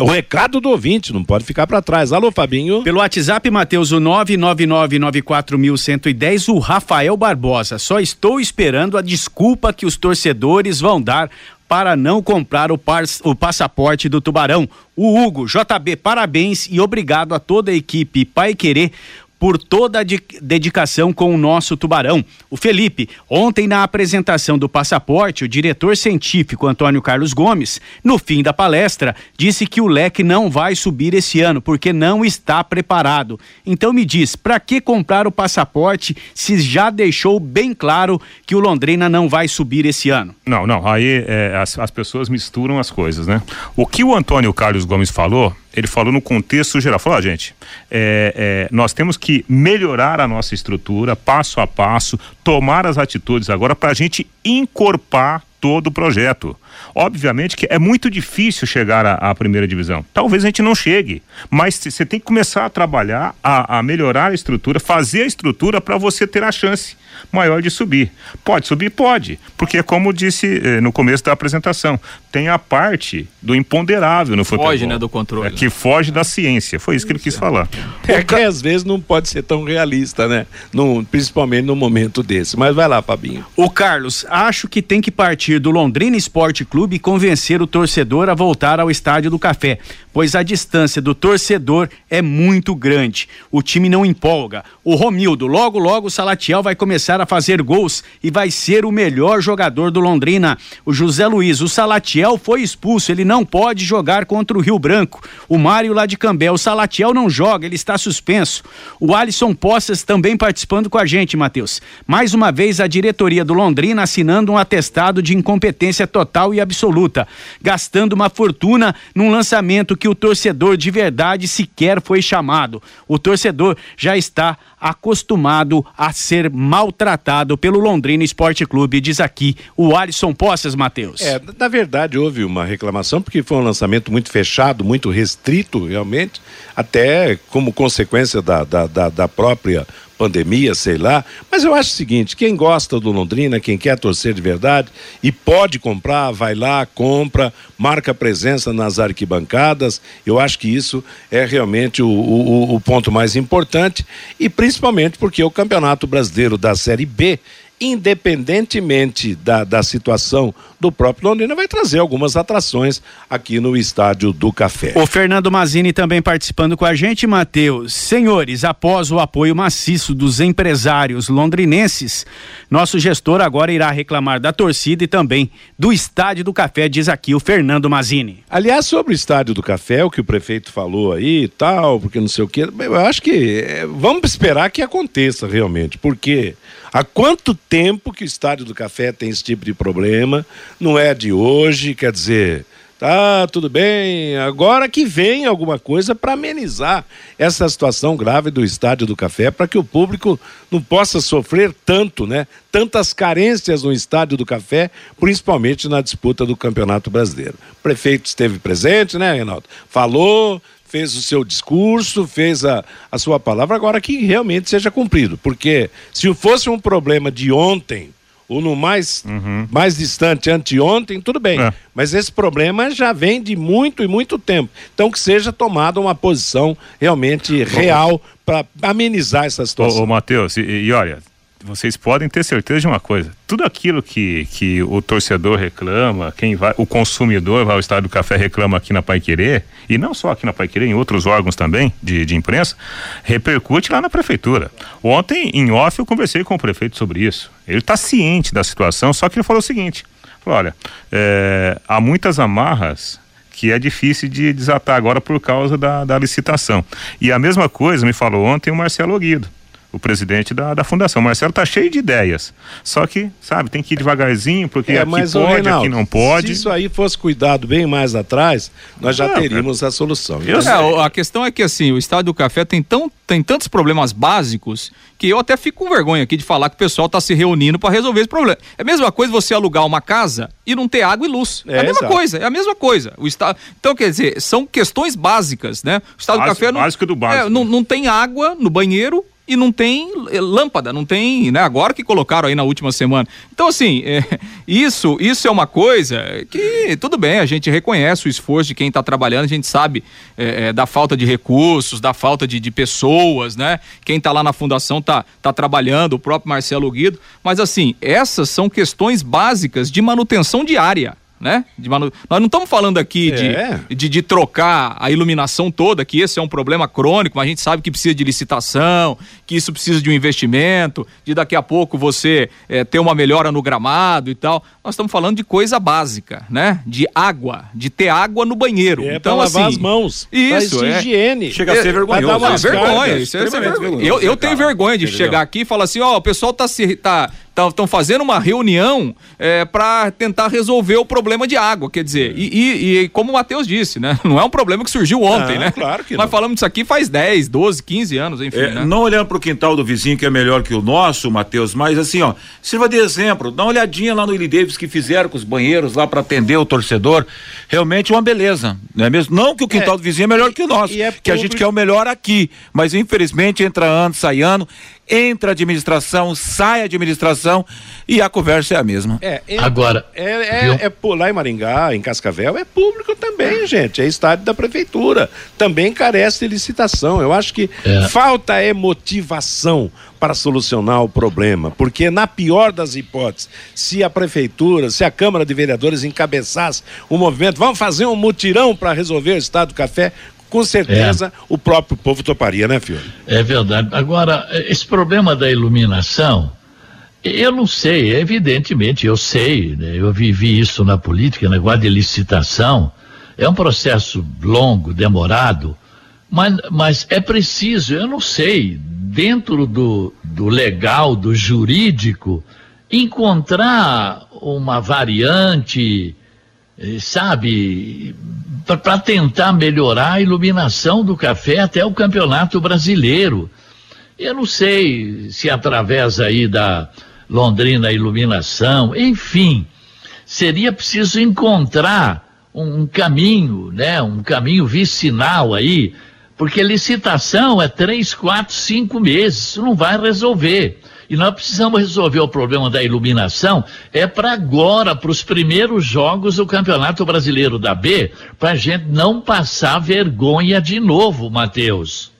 [0.00, 2.10] O recado do ouvinte, não pode ficar para trás.
[2.10, 2.82] Alô, Fabinho.
[2.82, 7.78] Pelo WhatsApp, Matheus, o 999941110, o Rafael Barbosa.
[7.78, 11.30] Só estou esperando a desculpa que os torcedores vão dar
[11.68, 12.80] para não comprar o,
[13.24, 14.68] o passaporte do Tubarão.
[14.94, 18.92] O Hugo, JB, parabéns e obrigado a toda a equipe Pai Querer
[19.38, 22.24] por toda a de dedicação com o nosso tubarão.
[22.50, 28.42] O Felipe, ontem na apresentação do passaporte, o diretor científico Antônio Carlos Gomes, no fim
[28.42, 33.38] da palestra, disse que o leque não vai subir esse ano porque não está preparado.
[33.64, 38.60] Então me diz, para que comprar o passaporte se já deixou bem claro que o
[38.60, 40.34] Londrina não vai subir esse ano?
[40.46, 43.42] Não, não, aí é, as, as pessoas misturam as coisas, né?
[43.76, 46.98] O que o Antônio Carlos Gomes falou ele falou no contexto geral.
[46.98, 47.54] Falou, ah, gente,
[47.90, 53.50] é, é, nós temos que melhorar a nossa estrutura passo a passo, tomar as atitudes
[53.50, 56.56] agora para a gente encorpar todo o projeto.
[56.94, 60.04] Obviamente que é muito difícil chegar à, à primeira divisão.
[60.12, 64.30] Talvez a gente não chegue, mas você tem que começar a trabalhar, a, a melhorar
[64.30, 66.96] a estrutura, fazer a estrutura para você ter a chance
[67.32, 68.10] maior de subir.
[68.44, 68.90] Pode subir?
[68.90, 71.98] Pode, porque como disse eh, no começo da apresentação,
[72.30, 74.66] tem a parte do imponderável no futebol.
[74.66, 75.48] Foge, né, do controle.
[75.48, 76.78] É, que foge da ciência.
[76.78, 77.66] Foi isso que ele quis falar.
[78.06, 80.46] É que às vezes não pode ser tão realista, né?
[80.70, 82.54] No, principalmente no momento desse.
[82.58, 83.42] Mas vai lá, Fabinho.
[83.56, 88.28] O Carlos, acho que tem que partir do Londrina Esporte Clube e convencer o torcedor
[88.28, 89.78] a voltar ao Estádio do Café,
[90.12, 93.28] pois a distância do torcedor é muito grande.
[93.50, 94.64] O time não empolga.
[94.84, 98.92] O Romildo, logo logo o Salatiel vai começar a fazer gols e vai ser o
[98.92, 100.58] melhor jogador do Londrina.
[100.84, 105.22] O José Luiz, o Salatiel foi expulso, ele não pode jogar contra o Rio Branco.
[105.48, 108.62] O Mário lá de Cambé, o Salatiel não joga, ele está suspenso.
[108.98, 111.80] O Alisson Poças também participando com a gente, Matheus.
[112.06, 117.26] Mais uma vez a diretoria do Londrina assinando um atestado de incompetência total e absoluta,
[117.60, 122.82] gastando uma fortuna num lançamento que o torcedor de verdade sequer foi chamado.
[123.06, 129.96] O torcedor já está acostumado a ser maltratado pelo Londrina Esporte Clube, diz aqui o
[129.96, 131.20] Alisson Poças, Matheus.
[131.22, 136.40] É, na verdade houve uma reclamação porque foi um lançamento muito fechado, muito restrito realmente,
[136.76, 139.86] até como consequência da, da, da, da própria
[140.18, 141.24] pandemia, sei lá.
[141.50, 144.88] Mas eu acho o seguinte: quem gosta do Londrina, quem quer torcer de verdade
[145.22, 150.00] e pode comprar, vai lá, compra, marca presença nas arquibancadas.
[150.24, 154.04] Eu acho que isso é realmente o, o, o ponto mais importante
[154.38, 157.38] e principalmente porque o Campeonato Brasileiro da Série B
[157.80, 164.52] independentemente da, da situação do próprio Londrina, vai trazer algumas atrações aqui no Estádio do
[164.52, 164.92] Café.
[164.94, 167.94] O Fernando Mazini também participando com a gente, Matheus.
[167.94, 172.26] Senhores, após o apoio maciço dos empresários londrinenses,
[172.70, 177.34] nosso gestor agora irá reclamar da torcida e também do Estádio do Café, diz aqui
[177.34, 178.44] o Fernando Mazini.
[178.48, 182.20] Aliás, sobre o Estádio do Café, o que o prefeito falou aí e tal, porque
[182.20, 186.54] não sei o quê, eu acho que é, vamos esperar que aconteça realmente, porque
[186.96, 190.46] há quanto tempo que o Estádio do Café tem esse tipo de problema?
[190.80, 192.64] não é de hoje, quer dizer,
[192.98, 197.04] tá tudo bem, agora que vem alguma coisa para amenizar
[197.38, 202.26] essa situação grave do Estádio do Café, para que o público não possa sofrer tanto,
[202.26, 202.46] né?
[202.72, 207.58] Tantas carências no Estádio do Café, principalmente na disputa do Campeonato Brasileiro.
[207.72, 209.64] O prefeito esteve presente, né, Reinaldo?
[209.88, 210.62] Falou,
[210.96, 212.82] fez o seu discurso, fez a,
[213.12, 215.36] a sua palavra, agora que realmente seja cumprido.
[215.36, 218.10] Porque se fosse um problema de ontem,
[218.48, 219.66] ou no mais, uhum.
[219.70, 221.60] mais distante, anteontem, tudo bem.
[221.60, 221.72] É.
[221.94, 224.70] Mas esse problema já vem de muito e muito tempo.
[224.94, 230.00] Então que seja tomada uma posição realmente real para amenizar essa situação.
[230.00, 231.18] Ô, ô Matheus, e, e olha,
[231.66, 236.54] vocês podem ter certeza de uma coisa: tudo aquilo que, que o torcedor reclama, quem
[236.54, 240.14] vai, o consumidor vai ao estádio do café reclama aqui na Pai Querer, e não
[240.14, 242.76] só aqui na Pai Querer, em outros órgãos também de, de imprensa,
[243.24, 244.70] repercute lá na prefeitura.
[245.02, 247.50] Ontem, em off, eu conversei com o prefeito sobre isso.
[247.66, 250.04] Ele está ciente da situação, só que ele falou o seguinte:
[250.42, 250.76] falou, olha,
[251.10, 253.18] é, há muitas amarras
[253.50, 256.84] que é difícil de desatar agora por causa da, da licitação.
[257.20, 259.48] E a mesma coisa me falou ontem o Marcelo Guido
[259.92, 261.22] o presidente da, da fundação.
[261.22, 262.52] Marcelo tá cheio de ideias.
[262.84, 266.04] Só que, sabe, tem que ir devagarzinho, porque é, aqui mas, pode, Reinaldo, aqui não
[266.04, 266.48] pode.
[266.48, 268.70] Se isso aí fosse cuidado bem mais atrás,
[269.00, 270.40] nós já teríamos a solução.
[270.42, 274.12] É, a questão é que assim, o Estádio do Café tem, tão, tem tantos problemas
[274.12, 277.32] básicos que eu até fico com vergonha aqui de falar que o pessoal está se
[277.34, 278.58] reunindo para resolver esse problema.
[278.76, 281.64] É a mesma coisa você alugar uma casa e não ter água e luz.
[281.66, 282.12] É, é a mesma exato.
[282.12, 283.14] coisa, é a mesma coisa.
[283.16, 286.02] O estado, então, quer dizer, são questões básicas, né?
[286.16, 287.46] O Estado Básico, do Café não, básico do básico.
[287.46, 291.60] É, não, não tem água no banheiro e não tem eh, lâmpada, não tem, né?
[291.60, 293.28] Agora que colocaram aí na última semana.
[293.52, 294.22] Então, assim, é,
[294.66, 298.88] isso, isso é uma coisa que, tudo bem, a gente reconhece o esforço de quem
[298.88, 300.02] está trabalhando, a gente sabe
[300.36, 303.78] é, é, da falta de recursos, da falta de, de pessoas, né?
[304.04, 308.50] Quem está lá na fundação tá, tá trabalhando, o próprio Marcelo Guido, mas assim, essas
[308.50, 311.64] são questões básicas de manutenção diária né?
[311.86, 312.12] Manu...
[312.30, 313.80] Nós não estamos falando aqui É.
[313.88, 317.48] de, de, de trocar a iluminação toda, que esse é um problema crônico, mas a
[317.48, 321.62] gente sabe que precisa de licitação, que isso precisa de um investimento, de daqui a
[321.62, 324.62] pouco você eh, ter uma melhora no gramado e tal.
[324.84, 326.80] Nós estamos falando de coisa básica, né?
[326.86, 329.02] De água, de ter água no banheiro.
[329.04, 330.28] É então, pra lavar assim, as mãos.
[330.32, 330.98] Isso, é.
[330.98, 331.52] higiene.
[331.52, 332.26] Chega a ser Vai vergonhoso.
[332.26, 333.22] dar umas vergonha, cargas.
[333.22, 333.80] isso é ser vergonha.
[333.80, 335.18] vergonhoso, Eu, eu tenho vergonha de Entendeu?
[335.26, 339.14] chegar aqui e falar assim, ó, o pessoal tá se tá estão fazendo uma reunião
[339.38, 343.34] é, para tentar resolver o problema de água, quer dizer, e, e- e como o
[343.34, 344.18] Matheus disse, né?
[344.24, 345.70] Não é um problema que surgiu ontem, Não, né?
[345.70, 346.30] claro que Nós não.
[346.30, 348.84] falamos disso aqui faz 10, 12, 15 anos, enfim, É, né?
[348.84, 352.22] Não olhando pro quintal do vizinho que é melhor que o nosso, Matheus, mas assim,
[352.22, 355.44] ó, sirva de exemplo, dá uma olhadinha lá no Willie Davis que fizeram com os
[355.44, 357.24] banheiros lá para atender o torcedor.
[357.68, 359.34] Realmente uma beleza, não é mesmo?
[359.34, 361.30] Não que o quintal É, do vizinho é melhor que o nosso, e é que
[361.30, 364.66] a gente quer o melhor aqui, mas infelizmente entra ano, sai ano,
[365.08, 367.64] entra administração, sai administração
[368.08, 369.18] e a conversa é a mesma.
[369.22, 370.72] É, é- Agora, É, viu?
[370.74, 374.00] é, é lá em Maringá, em Cascavel, é público também, gente.
[374.02, 375.30] É estádio da prefeitura.
[375.56, 377.20] Também carece de licitação.
[377.20, 378.08] Eu acho que É.
[378.08, 381.70] falta é motivação para solucionar o problema.
[381.70, 387.16] Porque, na pior das hipóteses, se a prefeitura, se a Câmara de Vereadores encabeçasse o
[387.18, 390.12] movimento, vamos fazer um mutirão para resolver o estado do café,
[390.48, 393.10] com certeza o próprio povo toparia, né, Fiore?
[393.26, 393.88] É verdade.
[393.92, 396.52] Agora, esse problema da iluminação,
[397.22, 399.96] eu não sei, evidentemente, eu sei, né?
[399.96, 402.92] eu vivi isso na política, negócio de licitação,
[403.36, 405.76] é um processo longo, demorado,
[406.30, 412.42] mas, mas é preciso, eu não sei, dentro do, do legal, do jurídico,
[412.90, 416.14] encontrar uma variante,
[416.78, 418.14] eh, sabe,
[418.66, 423.48] para tentar melhorar a iluminação do café até o campeonato brasileiro.
[424.18, 426.90] Eu não sei se através aí da
[427.30, 429.66] Londrina Iluminação, enfim,
[430.24, 434.02] seria preciso encontrar um, um caminho, né?
[434.02, 435.94] Um caminho vicinal aí,
[436.36, 440.80] porque licitação é três, quatro, cinco meses, isso não vai resolver.
[441.08, 446.36] E nós precisamos resolver o problema da iluminação é para agora, para os primeiros jogos
[446.36, 452.10] do Campeonato Brasileiro da B, para a gente não passar vergonha de novo, Matheus.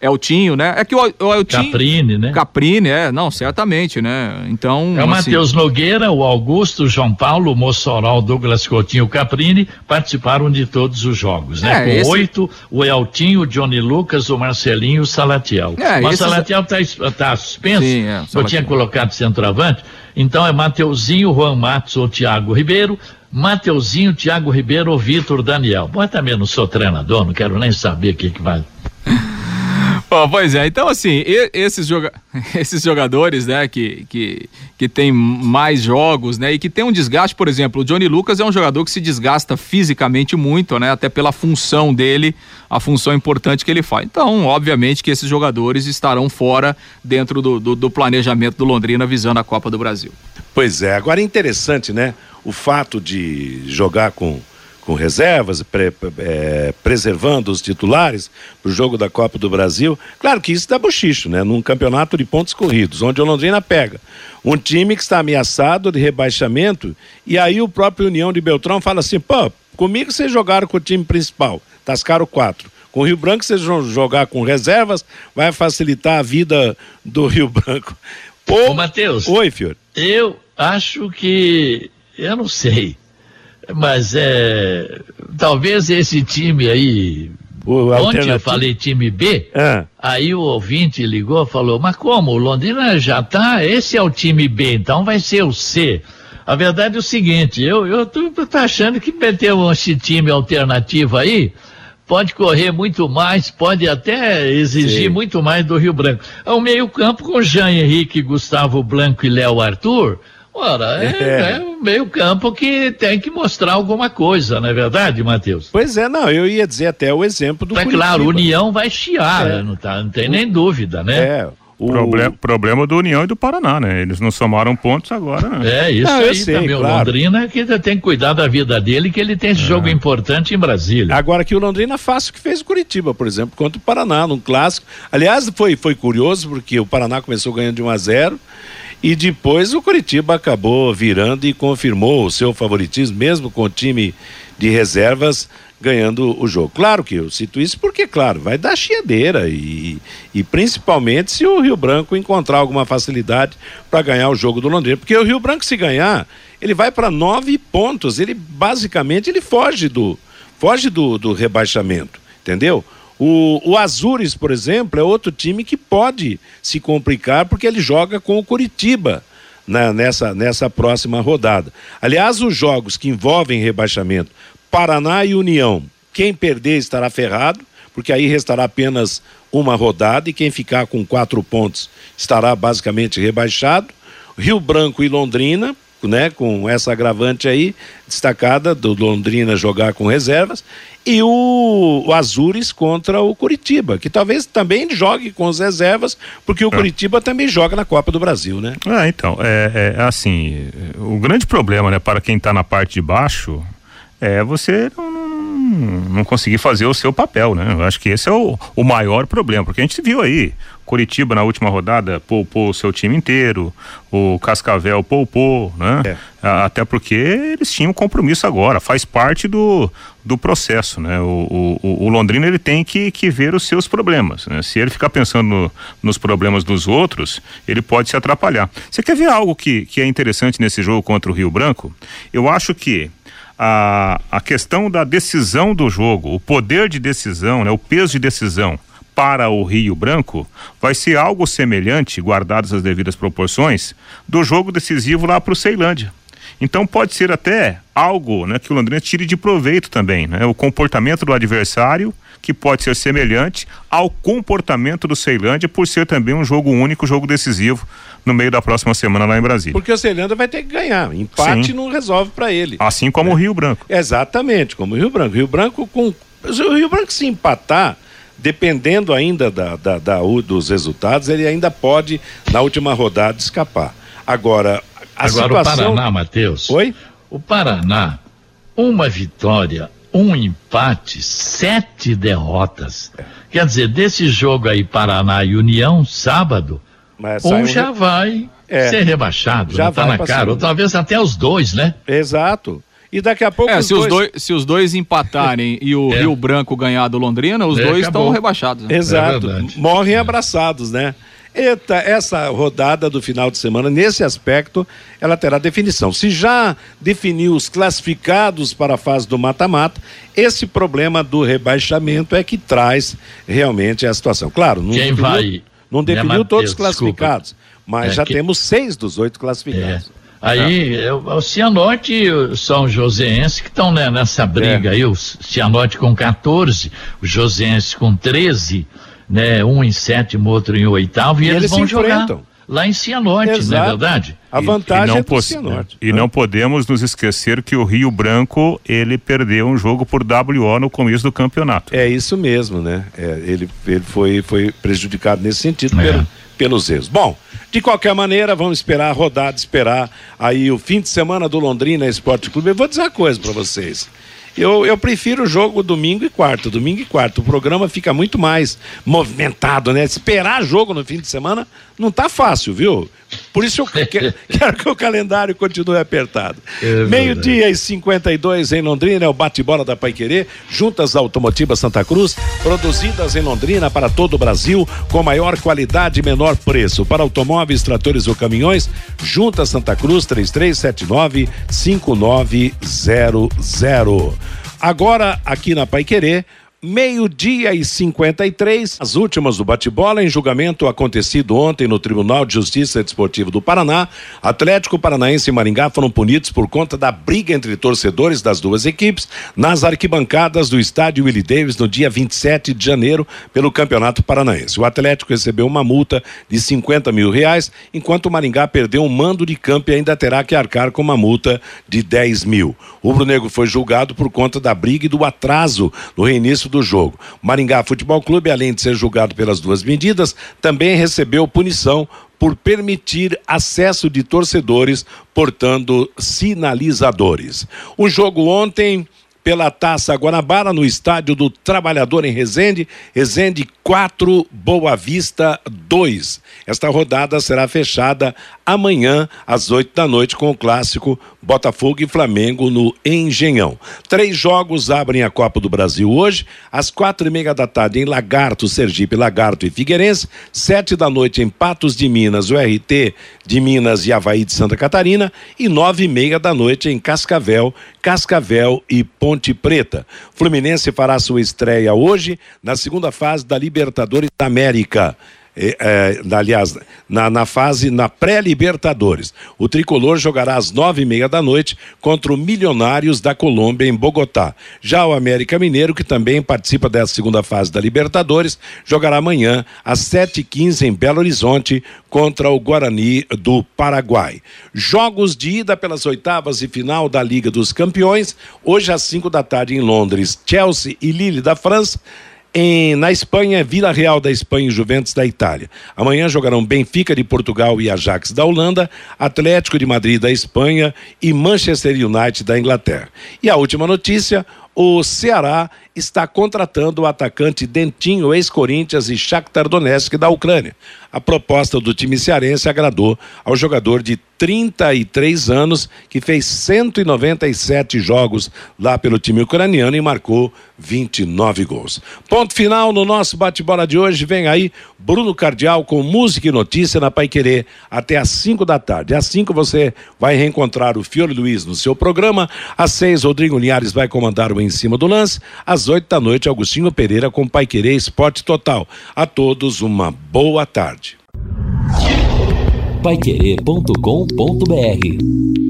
[0.01, 0.74] Eltinho, né?
[0.76, 1.64] É que o, o Eltinho.
[1.64, 2.32] Caprini, né?
[2.32, 4.47] Caprini, é, não, certamente, né?
[4.49, 4.94] Então.
[4.97, 9.05] É o assim, Matheus Nogueira, o Augusto, o João Paulo, o Mossoró, o Douglas Coutinho
[9.05, 11.72] o Caprini participaram de todos os jogos, né?
[11.72, 15.74] É, Com esse- oito, o Eltinho, o Johnny Lucas, o Marcelinho e o Salatiel.
[15.78, 17.82] É, Mas o Salatiel está tá suspenso.
[17.82, 19.82] Sim, é, Eu tinha colocado centroavante.
[20.14, 22.99] Então é Mateuzinho, Juan Matos ou Thiago Ribeiro.
[23.30, 25.88] Mateuzinho, Thiago Ribeiro ou Vitor Daniel.
[25.92, 28.64] Bom, eu também não sou treinador, não quero nem saber o que, que vai.
[30.31, 32.12] Pois é, então assim, esses, joga
[32.55, 34.49] esses jogadores, né, que, que,
[34.79, 38.41] que tem mais jogos, né, e que tem um desgaste, por exemplo, o Johnny Lucas
[38.41, 42.35] é um jogador que se desgasta fisicamente muito, né, até pela função dele,
[42.69, 44.07] a função importante que ele faz.
[44.07, 49.41] Então, obviamente que esses jogadores estarão fora dentro do, do, do planejamento do Londrina visando
[49.41, 50.12] a Copa do Brasil.
[50.55, 52.14] Pois é, agora é interessante, né,
[52.45, 54.41] o fato de jogar com
[54.87, 58.30] com reservas, pre, é, preservando os titulares
[58.62, 59.99] para o jogo da Copa do Brasil.
[60.20, 61.43] Claro que isso dá bochicho, né?
[61.43, 64.01] Num campeonato de pontos corridos, onde o Londrina pega
[64.45, 66.95] um time que está ameaçado de rebaixamento,
[67.26, 70.80] e aí o próprio União de Beltrão fala assim: pô, comigo vocês jogaram com o
[70.80, 72.70] time principal, tascaram quatro.
[72.93, 77.49] Com o Rio Branco, vocês vão jogar com reservas, vai facilitar a vida do Rio
[77.49, 77.95] Branco.
[78.49, 79.26] Ô, Ô Matheus.
[79.26, 79.76] Oi, Fiore.
[79.97, 81.91] Eu acho que.
[82.16, 82.97] Eu não sei
[83.75, 85.01] mas é,
[85.37, 87.31] talvez esse time aí.
[87.64, 89.85] O Ontem eu falei time B, é.
[90.01, 92.31] aí o ouvinte ligou e falou, mas como?
[92.31, 96.01] O Londrina já tá, esse é o time B, então vai ser o C.
[96.47, 101.17] A verdade é o seguinte, eu, eu tô, tô achando que meter esse time alternativo
[101.17, 101.53] aí,
[102.07, 105.09] pode correr muito mais, pode até exigir Sim.
[105.09, 106.23] muito mais do Rio Branco.
[106.45, 110.21] É um meio campo com Jean Henrique, Gustavo Blanco e Léo Arthur,
[110.59, 111.53] Ora, é, é.
[111.53, 115.69] é um meio campo que tem que mostrar alguma coisa, não é verdade, Matheus?
[115.71, 118.89] Pois é, não, eu ia dizer até o exemplo do É claro, o União vai
[118.89, 119.63] chiar, é.
[119.63, 121.19] não, tá, não tem nem dúvida, né?
[121.19, 121.49] É.
[121.79, 124.01] O problema, problema do União e do Paraná, né?
[124.01, 125.89] Eles não somaram pontos agora, né?
[125.89, 126.69] É, isso não, aí sei, também.
[126.71, 126.95] Claro.
[126.95, 129.67] O Londrina que tem que cuidar da vida dele, que ele tem esse é.
[129.67, 131.15] jogo importante em Brasília.
[131.15, 134.27] Agora que o Londrina faz o que fez o Curitiba, por exemplo, contra o Paraná,
[134.27, 134.87] num clássico.
[135.13, 138.41] Aliás, foi, foi curioso, porque o Paraná começou ganhando de 1 a 0
[139.03, 144.14] e depois o Curitiba acabou virando e confirmou o seu favoritismo, mesmo com o time
[144.59, 145.49] de reservas
[145.80, 146.72] ganhando o jogo.
[146.74, 149.99] Claro que eu cito isso porque, claro, vai dar chiadeira e,
[150.34, 153.57] e principalmente se o Rio Branco encontrar alguma facilidade
[153.90, 154.97] para ganhar o jogo do Londrina.
[154.97, 156.26] Porque o Rio Branco, se ganhar,
[156.61, 158.18] ele vai para nove pontos.
[158.18, 160.18] Ele basicamente ele foge do,
[160.59, 162.82] foge do, do rebaixamento, entendeu?
[163.19, 168.21] O, o Azures, por exemplo, é outro time que pode se complicar porque ele joga
[168.21, 169.25] com o Curitiba
[169.67, 171.73] né, nessa, nessa próxima rodada.
[172.01, 174.31] Aliás, os jogos que envolvem rebaixamento,
[174.71, 177.61] Paraná e União, quem perder estará ferrado,
[177.95, 183.89] porque aí restará apenas uma rodada e quem ficar com quatro pontos estará basicamente rebaixado.
[184.37, 185.75] Rio Branco e Londrina,
[186.07, 187.75] né, com essa agravante aí
[188.07, 190.65] destacada do Londrina jogar com reservas
[191.05, 196.65] e o, o Azures contra o Curitiba, que talvez também jogue com as reservas, porque
[196.65, 196.71] o é.
[196.71, 198.75] Curitiba também joga na Copa do Brasil, né?
[198.85, 203.03] Ah, então, é, é assim, o grande problema, né, para quem está na parte de
[203.03, 203.63] baixo
[204.21, 205.29] é você não,
[206.11, 207.73] não conseguir fazer o seu papel, né?
[207.73, 210.53] Eu acho que esse é o, o maior problema, porque a gente viu aí,
[210.87, 213.74] Curitiba na última rodada poupou o seu time inteiro,
[214.11, 216.03] o Cascavel poupou, né?
[216.07, 216.16] É.
[216.64, 219.91] Até porque eles tinham compromisso agora, faz parte do,
[220.24, 221.18] do processo, né?
[221.18, 224.62] O, o, o Londrina ele tem que, que ver os seus problemas, né?
[224.62, 228.70] Se ele ficar pensando no, nos problemas dos outros, ele pode se atrapalhar.
[228.89, 231.93] Você quer ver algo que, que é interessante nesse jogo contra o Rio Branco?
[232.32, 233.11] Eu acho que
[233.59, 238.18] a, a questão da decisão do jogo, o poder de decisão, né, o peso de
[238.20, 238.78] decisão
[239.17, 240.47] para o Rio Branco
[240.79, 243.95] vai ser algo semelhante, guardadas as devidas proporções,
[244.29, 246.12] do jogo decisivo lá para o Ceilândia.
[246.61, 250.45] Então pode ser até algo né, que o Londrina tire de proveito também, né?
[250.45, 256.35] O comportamento do adversário que pode ser semelhante ao comportamento do Ceilândia por ser também
[256.35, 257.89] um jogo único, jogo decisivo
[258.25, 259.73] no meio da próxima semana lá em Brasília.
[259.73, 261.12] Porque o Ceilândia vai ter que ganhar.
[261.14, 261.73] Empate Sim.
[261.73, 262.77] não resolve para ele.
[262.79, 263.33] Assim como é.
[263.33, 263.87] o Rio Branco.
[263.89, 265.35] Exatamente, como o Rio Branco.
[265.35, 267.97] Rio Branco com o Rio Branco se empatar,
[268.39, 272.20] dependendo ainda da, da, da, dos resultados, ele ainda pode
[272.53, 273.95] na última rodada escapar.
[274.26, 274.82] Agora,
[275.16, 275.93] a Agora situação...
[275.93, 276.70] o Paraná, Matheus.
[276.70, 276.95] Oi?
[277.30, 278.18] O Paraná,
[278.76, 283.12] uma vitória, um empate, sete derrotas.
[283.51, 286.80] Quer dizer, desse jogo aí, Paraná e União, sábado,
[287.18, 291.37] mas um já vai é, ser rebaixado, já está na cara, ou talvez até os
[291.37, 291.95] dois, né?
[292.07, 292.82] Exato.
[293.17, 293.73] E daqui a pouco.
[293.73, 294.05] É, os se, dois...
[294.05, 296.21] Os dois, se os dois empatarem e o é.
[296.21, 298.85] Rio Branco ganhar do Londrina, os é, dois estão rebaixados.
[298.85, 298.95] Né?
[298.95, 299.51] Exato.
[299.51, 300.19] É Morrem é.
[300.19, 301.14] abraçados, né?
[301.55, 304.87] Eita, essa rodada do final de semana, nesse aspecto,
[305.19, 306.12] ela terá definição.
[306.12, 309.99] Se já definiu os classificados para a fase do mata-mata,
[310.37, 313.17] esse problema do rebaixamento é que traz
[313.49, 314.51] realmente a situação.
[314.51, 315.23] Claro, não Quem definiu...
[315.23, 317.83] vai não definiu todos os classificados, desculpa.
[317.87, 318.35] mas é já que...
[318.35, 320.11] temos seis dos oito classificados.
[320.23, 320.26] É.
[320.51, 321.12] Aí, é.
[321.12, 324.92] o Cianorte e o São Joséense que estão né, nessa briga é.
[324.92, 326.90] aí, o Cianorte com 14,
[327.22, 328.86] o Joséense com 13.
[329.28, 329.64] né?
[329.64, 332.42] Um em sétimo, outro em oitavo, e, E eles, eles vão se jogar enfrentam.
[332.68, 333.88] lá em Cianorte, não é Exato.
[333.88, 334.38] verdade?
[334.53, 335.97] A vantagem e não, é do Cianorte.
[336.01, 340.78] e não podemos nos esquecer que o Rio Branco ele perdeu um jogo por WO
[340.78, 341.94] no começo do campeonato.
[341.94, 343.05] É isso mesmo, né?
[343.18, 346.12] É, ele ele foi, foi prejudicado nesse sentido É.
[346.12, 346.26] pelo-
[346.57, 347.09] pelos erros.
[347.09, 347.36] Bom,
[347.77, 352.07] de qualquer maneira, vamos esperar a rodada, esperar aí o fim de semana do Londrina
[352.07, 352.70] Esporte Clube.
[352.70, 354.09] Eu vou dizer uma coisa para vocês.
[354.57, 357.43] Eu, eu prefiro o jogo domingo e quarto, domingo e quarto.
[357.43, 360.03] O programa fica muito mais movimentado, né?
[360.05, 361.68] Esperar jogo no fim de semana
[361.99, 363.11] não tá fácil, viu?
[363.53, 364.07] Por isso eu que-
[364.49, 366.59] quero que o calendário continue apertado.
[367.09, 373.35] Meio-dia e 52 em Londrina, é o bate-bola da Paiquerê, juntas automotivas Santa Cruz, produzidas
[373.35, 377.05] em Londrina para todo o Brasil, com maior qualidade e menor preço.
[377.05, 378.89] Para automóveis, tratores ou caminhões,
[379.22, 384.35] juntas Santa Cruz 3379 5900.
[384.81, 386.45] Agora, aqui na Paiquerê,
[386.89, 393.03] Meio-dia e 53, as últimas do bate-bola em julgamento acontecido ontem no Tribunal de Justiça
[393.03, 394.07] Desportivo do Paraná.
[394.41, 399.28] Atlético Paranaense e Maringá foram punidos por conta da briga entre torcedores das duas equipes
[399.57, 404.78] nas arquibancadas do estádio Willie Davis no dia 27 de janeiro pelo Campeonato Paranaense.
[404.78, 409.45] O Atlético recebeu uma multa de 50 mil reais, enquanto o Maringá perdeu um mando
[409.45, 412.76] de campo e ainda terá que arcar com uma multa de 10 mil.
[413.03, 416.76] O Rubro Negro foi julgado por conta da briga e do atraso no reinício do
[416.83, 417.18] jogo.
[417.43, 422.09] Maringá Futebol Clube, além de ser julgado pelas duas medidas, também recebeu punição
[422.39, 427.66] por permitir acesso de torcedores portando sinalizadores.
[427.97, 429.07] O jogo ontem
[429.47, 436.40] pela Taça Guanabara no estádio do Trabalhador em Resende, Resende 4, Boa Vista 2.
[436.66, 438.34] Esta rodada será fechada
[438.66, 443.78] amanhã às 8 da noite com o clássico Botafogo e Flamengo no Engenhão.
[444.09, 448.05] Três jogos abrem a Copa do Brasil hoje, às quatro e meia da tarde em
[448.05, 453.14] Lagarto, Sergipe, Lagarto e Figueirense, sete da noite em Patos de Minas, o RT
[453.47, 457.72] de Minas e Havaí de Santa Catarina e nove e meia da noite em Cascavel,
[458.03, 460.07] Cascavel e Ponte Preta.
[460.34, 465.16] Fluminense fará sua estreia hoje na segunda fase da Libertadores da América.
[465.59, 466.77] É, aliás,
[467.09, 469.33] na, na fase, na pré-Libertadores.
[469.59, 473.95] O tricolor jogará às nove e meia da noite contra o Milionários da Colômbia, em
[473.95, 474.55] Bogotá.
[474.83, 480.01] Já o América Mineiro, que também participa dessa segunda fase da Libertadores, jogará amanhã às
[480.01, 484.43] sete e quinze em Belo Horizonte contra o Guarani do Paraguai.
[484.75, 489.43] Jogos de ida pelas oitavas e final da Liga dos Campeões, hoje às cinco da
[489.43, 491.99] tarde em Londres, Chelsea e Lille da França.
[492.59, 495.69] Em, na Espanha, Vila Real da Espanha e Juventus da Itália.
[495.95, 498.89] Amanhã jogarão Benfica de Portugal e Ajax da Holanda,
[499.19, 503.11] Atlético de Madrid da Espanha e Manchester United da Inglaterra.
[503.43, 510.16] E a última notícia: o Ceará está contratando o atacante Dentinho, ex-Corinthians e Shakhtar Donetsk
[510.18, 510.76] da Ucrânia.
[511.11, 518.51] A proposta do time cearense agradou ao jogador de 33 anos que fez 197 jogos
[518.78, 522.03] lá pelo time ucraniano e marcou 29 gols.
[522.28, 524.26] Ponto final no nosso bate-bola de hoje.
[524.26, 528.78] Vem aí Bruno Cardial com música e notícia na Pai Querer até às 5 da
[528.78, 529.14] tarde.
[529.14, 532.49] Às 5 você vai reencontrar o Fiore Luiz no seu programa.
[532.76, 535.40] Às 6, Rodrigo Linhares vai comandar o Em Cima do Lance.
[535.64, 538.87] Às 8 da noite, Agostinho Pereira com Pai Querer Esporte Total.
[539.14, 541.16] A todos uma boa tarde.
[543.03, 545.66] Paiquerê.com.br